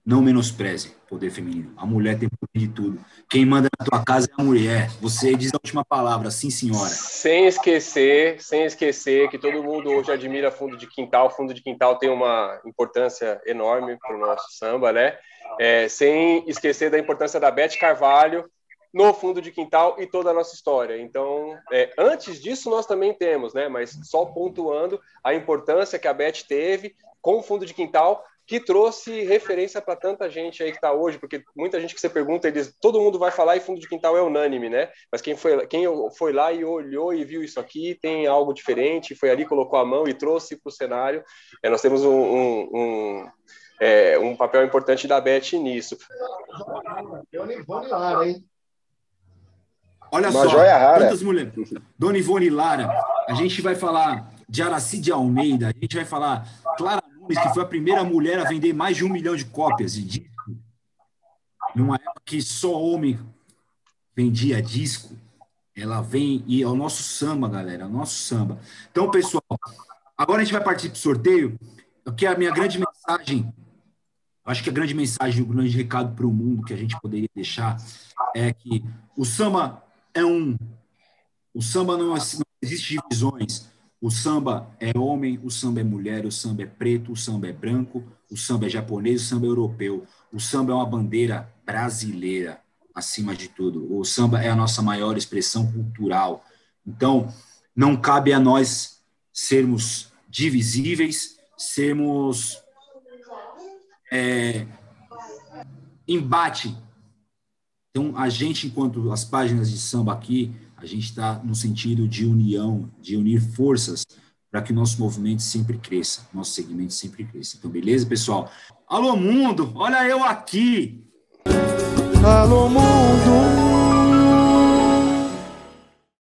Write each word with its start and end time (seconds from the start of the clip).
Não 0.06 0.22
menospreze 0.22 1.01
poder 1.12 1.30
feminino. 1.30 1.74
A 1.76 1.86
mulher 1.86 2.18
tem 2.18 2.30
poder 2.30 2.68
de 2.68 2.74
tudo. 2.74 3.04
Quem 3.30 3.46
manda 3.46 3.68
na 3.78 3.86
tua 3.86 4.02
casa 4.02 4.30
é 4.30 4.42
a 4.42 4.46
mulher. 4.46 4.90
Você 5.02 5.36
diz 5.36 5.54
a 5.54 5.58
última 5.58 5.84
palavra, 5.84 6.32
sim, 6.32 6.50
senhora. 6.50 6.88
Sem 6.88 7.48
esquecer, 7.48 8.42
sem 8.42 8.64
esquecer 8.64 9.30
que 9.30 9.38
todo 9.38 9.62
mundo 9.62 9.92
hoje 9.92 10.10
admira 10.10 10.50
fundo 10.50 10.78
de 10.78 10.88
quintal. 10.88 11.30
Fundo 11.30 11.54
de 11.54 11.62
quintal 11.62 11.98
tem 11.98 12.10
uma 12.10 12.62
importância 12.66 13.42
enorme 13.46 13.98
para 13.98 14.16
o 14.16 14.20
nosso 14.20 14.58
samba, 14.58 14.94
né? 14.94 15.18
É, 15.60 15.90
sem 15.90 16.48
esquecer 16.48 16.90
da 16.90 16.98
importância 16.98 17.42
da 17.42 17.52
Beth 17.52 17.78
Carvalho 17.78 18.50
no 18.94 19.14
fundo 19.14 19.42
de 19.42 19.52
quintal 19.52 19.98
e 20.00 20.08
toda 20.08 20.30
a 20.30 20.34
nossa 20.34 20.56
história. 20.56 20.98
Então, 20.98 21.58
é, 21.74 21.92
antes 21.98 22.42
disso, 22.42 22.70
nós 22.70 22.86
também 22.86 23.14
temos, 23.14 23.54
né? 23.54 23.68
Mas 23.68 24.00
só 24.04 24.24
pontuando 24.24 24.98
a 25.22 25.34
importância 25.34 26.00
que 26.00 26.08
a 26.08 26.14
Beth 26.14 26.46
teve 26.48 26.96
com 27.22 27.40
o 27.40 27.44
fundo 27.44 27.66
de 27.66 27.74
quintal 27.74 28.24
que 28.52 28.60
trouxe 28.60 29.24
referência 29.24 29.82
para 29.82 29.96
tanta 29.96 30.30
gente 30.30 30.62
aí 30.62 30.72
que 30.72 30.78
está 30.78 30.92
hoje, 30.92 31.18
porque 31.18 31.42
muita 31.56 31.80
gente 31.80 31.96
que 31.96 32.02
você 32.02 32.10
pergunta, 32.10 32.50
eles, 32.50 32.76
todo 32.82 33.00
mundo 33.00 33.18
vai 33.18 33.32
falar 33.32 33.56
e 33.56 33.62
fundo 33.62 33.80
de 33.80 33.88
quintal 33.88 34.18
é 34.18 34.22
unânime, 34.22 34.68
né? 34.68 34.90
Mas 35.10 35.22
quem 35.22 35.38
foi, 35.38 35.66
quem 35.68 35.86
foi 36.18 36.34
lá 36.34 36.52
e 36.52 36.66
olhou 36.66 37.14
e 37.14 37.24
viu 37.24 37.42
isso 37.46 37.62
aqui 37.62 37.98
tem 38.02 38.28
algo 38.28 38.54
diferente, 38.54 39.16
foi 39.16 39.30
ali, 39.30 39.46
colocou 39.46 39.80
a 39.80 39.86
mão 39.86 40.06
e 40.06 40.14
trouxe 40.14 40.58
para 40.58 40.68
o 40.70 40.74
cenário. 40.74 41.24
É, 41.64 41.70
nós 41.70 41.82
temos 41.82 42.04
um, 42.04 42.12
um, 42.12 42.70
um, 42.74 43.30
é, 43.80 44.20
um, 44.20 44.36
papel 44.36 44.66
importante 44.66 45.08
da 45.08 45.22
Beth 45.22 45.54
nisso. 45.54 45.98
Olha 50.12 50.30
Uma 50.30 50.44
só, 50.50 50.98
quantas 50.98 51.24
mulheres. 51.24 51.54
Dona 51.98 52.18
Ivone 52.18 52.50
Lara, 52.50 52.92
a 53.30 53.34
gente 53.34 53.62
vai 53.62 53.76
falar 53.76 54.30
de 54.50 54.62
Araci 54.62 55.00
de 55.00 55.10
Almeida, 55.10 55.70
a 55.70 55.72
gente 55.72 55.96
vai 55.96 56.04
falar 56.04 56.46
Clara 56.78 57.01
que 57.40 57.54
foi 57.54 57.64
a 57.64 57.68
primeira 57.68 58.04
mulher 58.04 58.40
a 58.40 58.44
vender 58.44 58.74
mais 58.74 58.98
de 58.98 59.06
um 59.06 59.10
milhão 59.10 59.36
de 59.36 59.46
cópias 59.46 59.94
de 59.94 60.04
disco, 60.04 60.58
numa 61.76 61.96
época 61.96 62.22
que 62.26 62.42
só 62.42 62.80
homem 62.82 63.20
vendia 64.16 64.62
disco, 64.62 65.16
ela 65.76 66.02
vem 66.02 66.44
e 66.48 66.62
é 66.62 66.68
o 66.68 66.76
nosso 66.76 67.02
samba, 67.04 67.48
galera, 67.48 67.84
é 67.84 67.86
o 67.86 67.90
nosso 67.90 68.16
samba. 68.16 68.60
Então, 68.92 69.10
pessoal, 69.10 69.44
agora 70.18 70.42
a 70.42 70.44
gente 70.44 70.54
vai 70.54 70.64
partir 70.64 70.90
para 70.90 70.98
o 70.98 71.00
sorteio, 71.00 71.58
que 72.18 72.26
é 72.26 72.30
a 72.30 72.38
minha 72.38 72.52
grande 72.52 72.78
mensagem, 72.78 73.54
acho 74.46 74.64
que 74.64 74.70
a 74.70 74.74
grande 74.74 74.94
mensagem, 74.94 75.44
o 75.44 75.48
grande 75.48 75.76
recado 75.76 76.16
para 76.16 76.26
o 76.26 76.32
mundo 76.32 76.64
que 76.64 76.74
a 76.74 76.78
gente 76.78 77.00
poderia 77.00 77.30
deixar 77.34 77.78
é 78.36 78.52
que 78.52 78.84
o 79.16 79.24
samba 79.24 79.84
é 80.14 80.26
um, 80.26 80.58
o 81.54 81.62
samba 81.62 81.98
não, 81.98 82.10
não 82.10 82.46
existe 82.62 82.98
divisões, 82.98 83.71
o 84.02 84.10
samba 84.10 84.76
é 84.80 84.98
homem, 84.98 85.40
o 85.44 85.52
samba 85.52 85.80
é 85.80 85.84
mulher, 85.84 86.26
o 86.26 86.32
samba 86.32 86.64
é 86.64 86.66
preto, 86.66 87.12
o 87.12 87.16
samba 87.16 87.48
é 87.48 87.54
branco, 87.54 88.04
o 88.32 88.36
samba 88.36 88.66
é 88.66 88.70
japonês, 88.70 89.22
o 89.22 89.26
samba 89.26 89.46
é 89.46 89.50
europeu. 89.50 90.08
O 90.34 90.40
samba 90.40 90.72
é 90.72 90.76
uma 90.76 90.86
bandeira 90.88 91.54
brasileira, 91.64 92.60
acima 92.96 93.36
de 93.36 93.48
tudo. 93.48 93.96
O 93.96 94.04
samba 94.04 94.42
é 94.42 94.50
a 94.50 94.56
nossa 94.56 94.82
maior 94.82 95.16
expressão 95.18 95.72
cultural. 95.72 96.44
Então, 96.86 97.32
não 97.76 97.96
cabe 97.96 98.34
a 98.34 98.40
nós 98.40 99.04
sermos 99.32 100.12
divisíveis, 100.28 101.38
sermos 101.56 102.60
é, 104.12 104.66
embate. 106.08 106.76
Então, 107.92 108.18
a 108.18 108.30
gente, 108.30 108.66
enquanto 108.66 109.12
as 109.12 109.24
páginas 109.24 109.70
de 109.70 109.78
samba 109.78 110.12
aqui, 110.12 110.52
a 110.82 110.86
gente 110.86 111.06
está 111.06 111.40
no 111.44 111.54
sentido 111.54 112.08
de 112.08 112.26
união, 112.26 112.90
de 113.00 113.16
unir 113.16 113.40
forças 113.40 114.06
para 114.50 114.62
que 114.62 114.72
o 114.72 114.76
nosso 114.76 115.00
movimento 115.00 115.42
sempre 115.42 115.78
cresça, 115.78 116.28
nosso 116.34 116.52
segmento 116.52 116.94
sempre 116.94 117.24
cresça. 117.24 117.56
Então, 117.58 117.70
beleza, 117.70 118.06
pessoal? 118.06 118.52
Alô, 118.88 119.16
mundo, 119.16 119.72
olha 119.76 120.06
eu 120.08 120.24
aqui! 120.24 121.04
Alô, 122.24 122.68
mundo! 122.68 123.81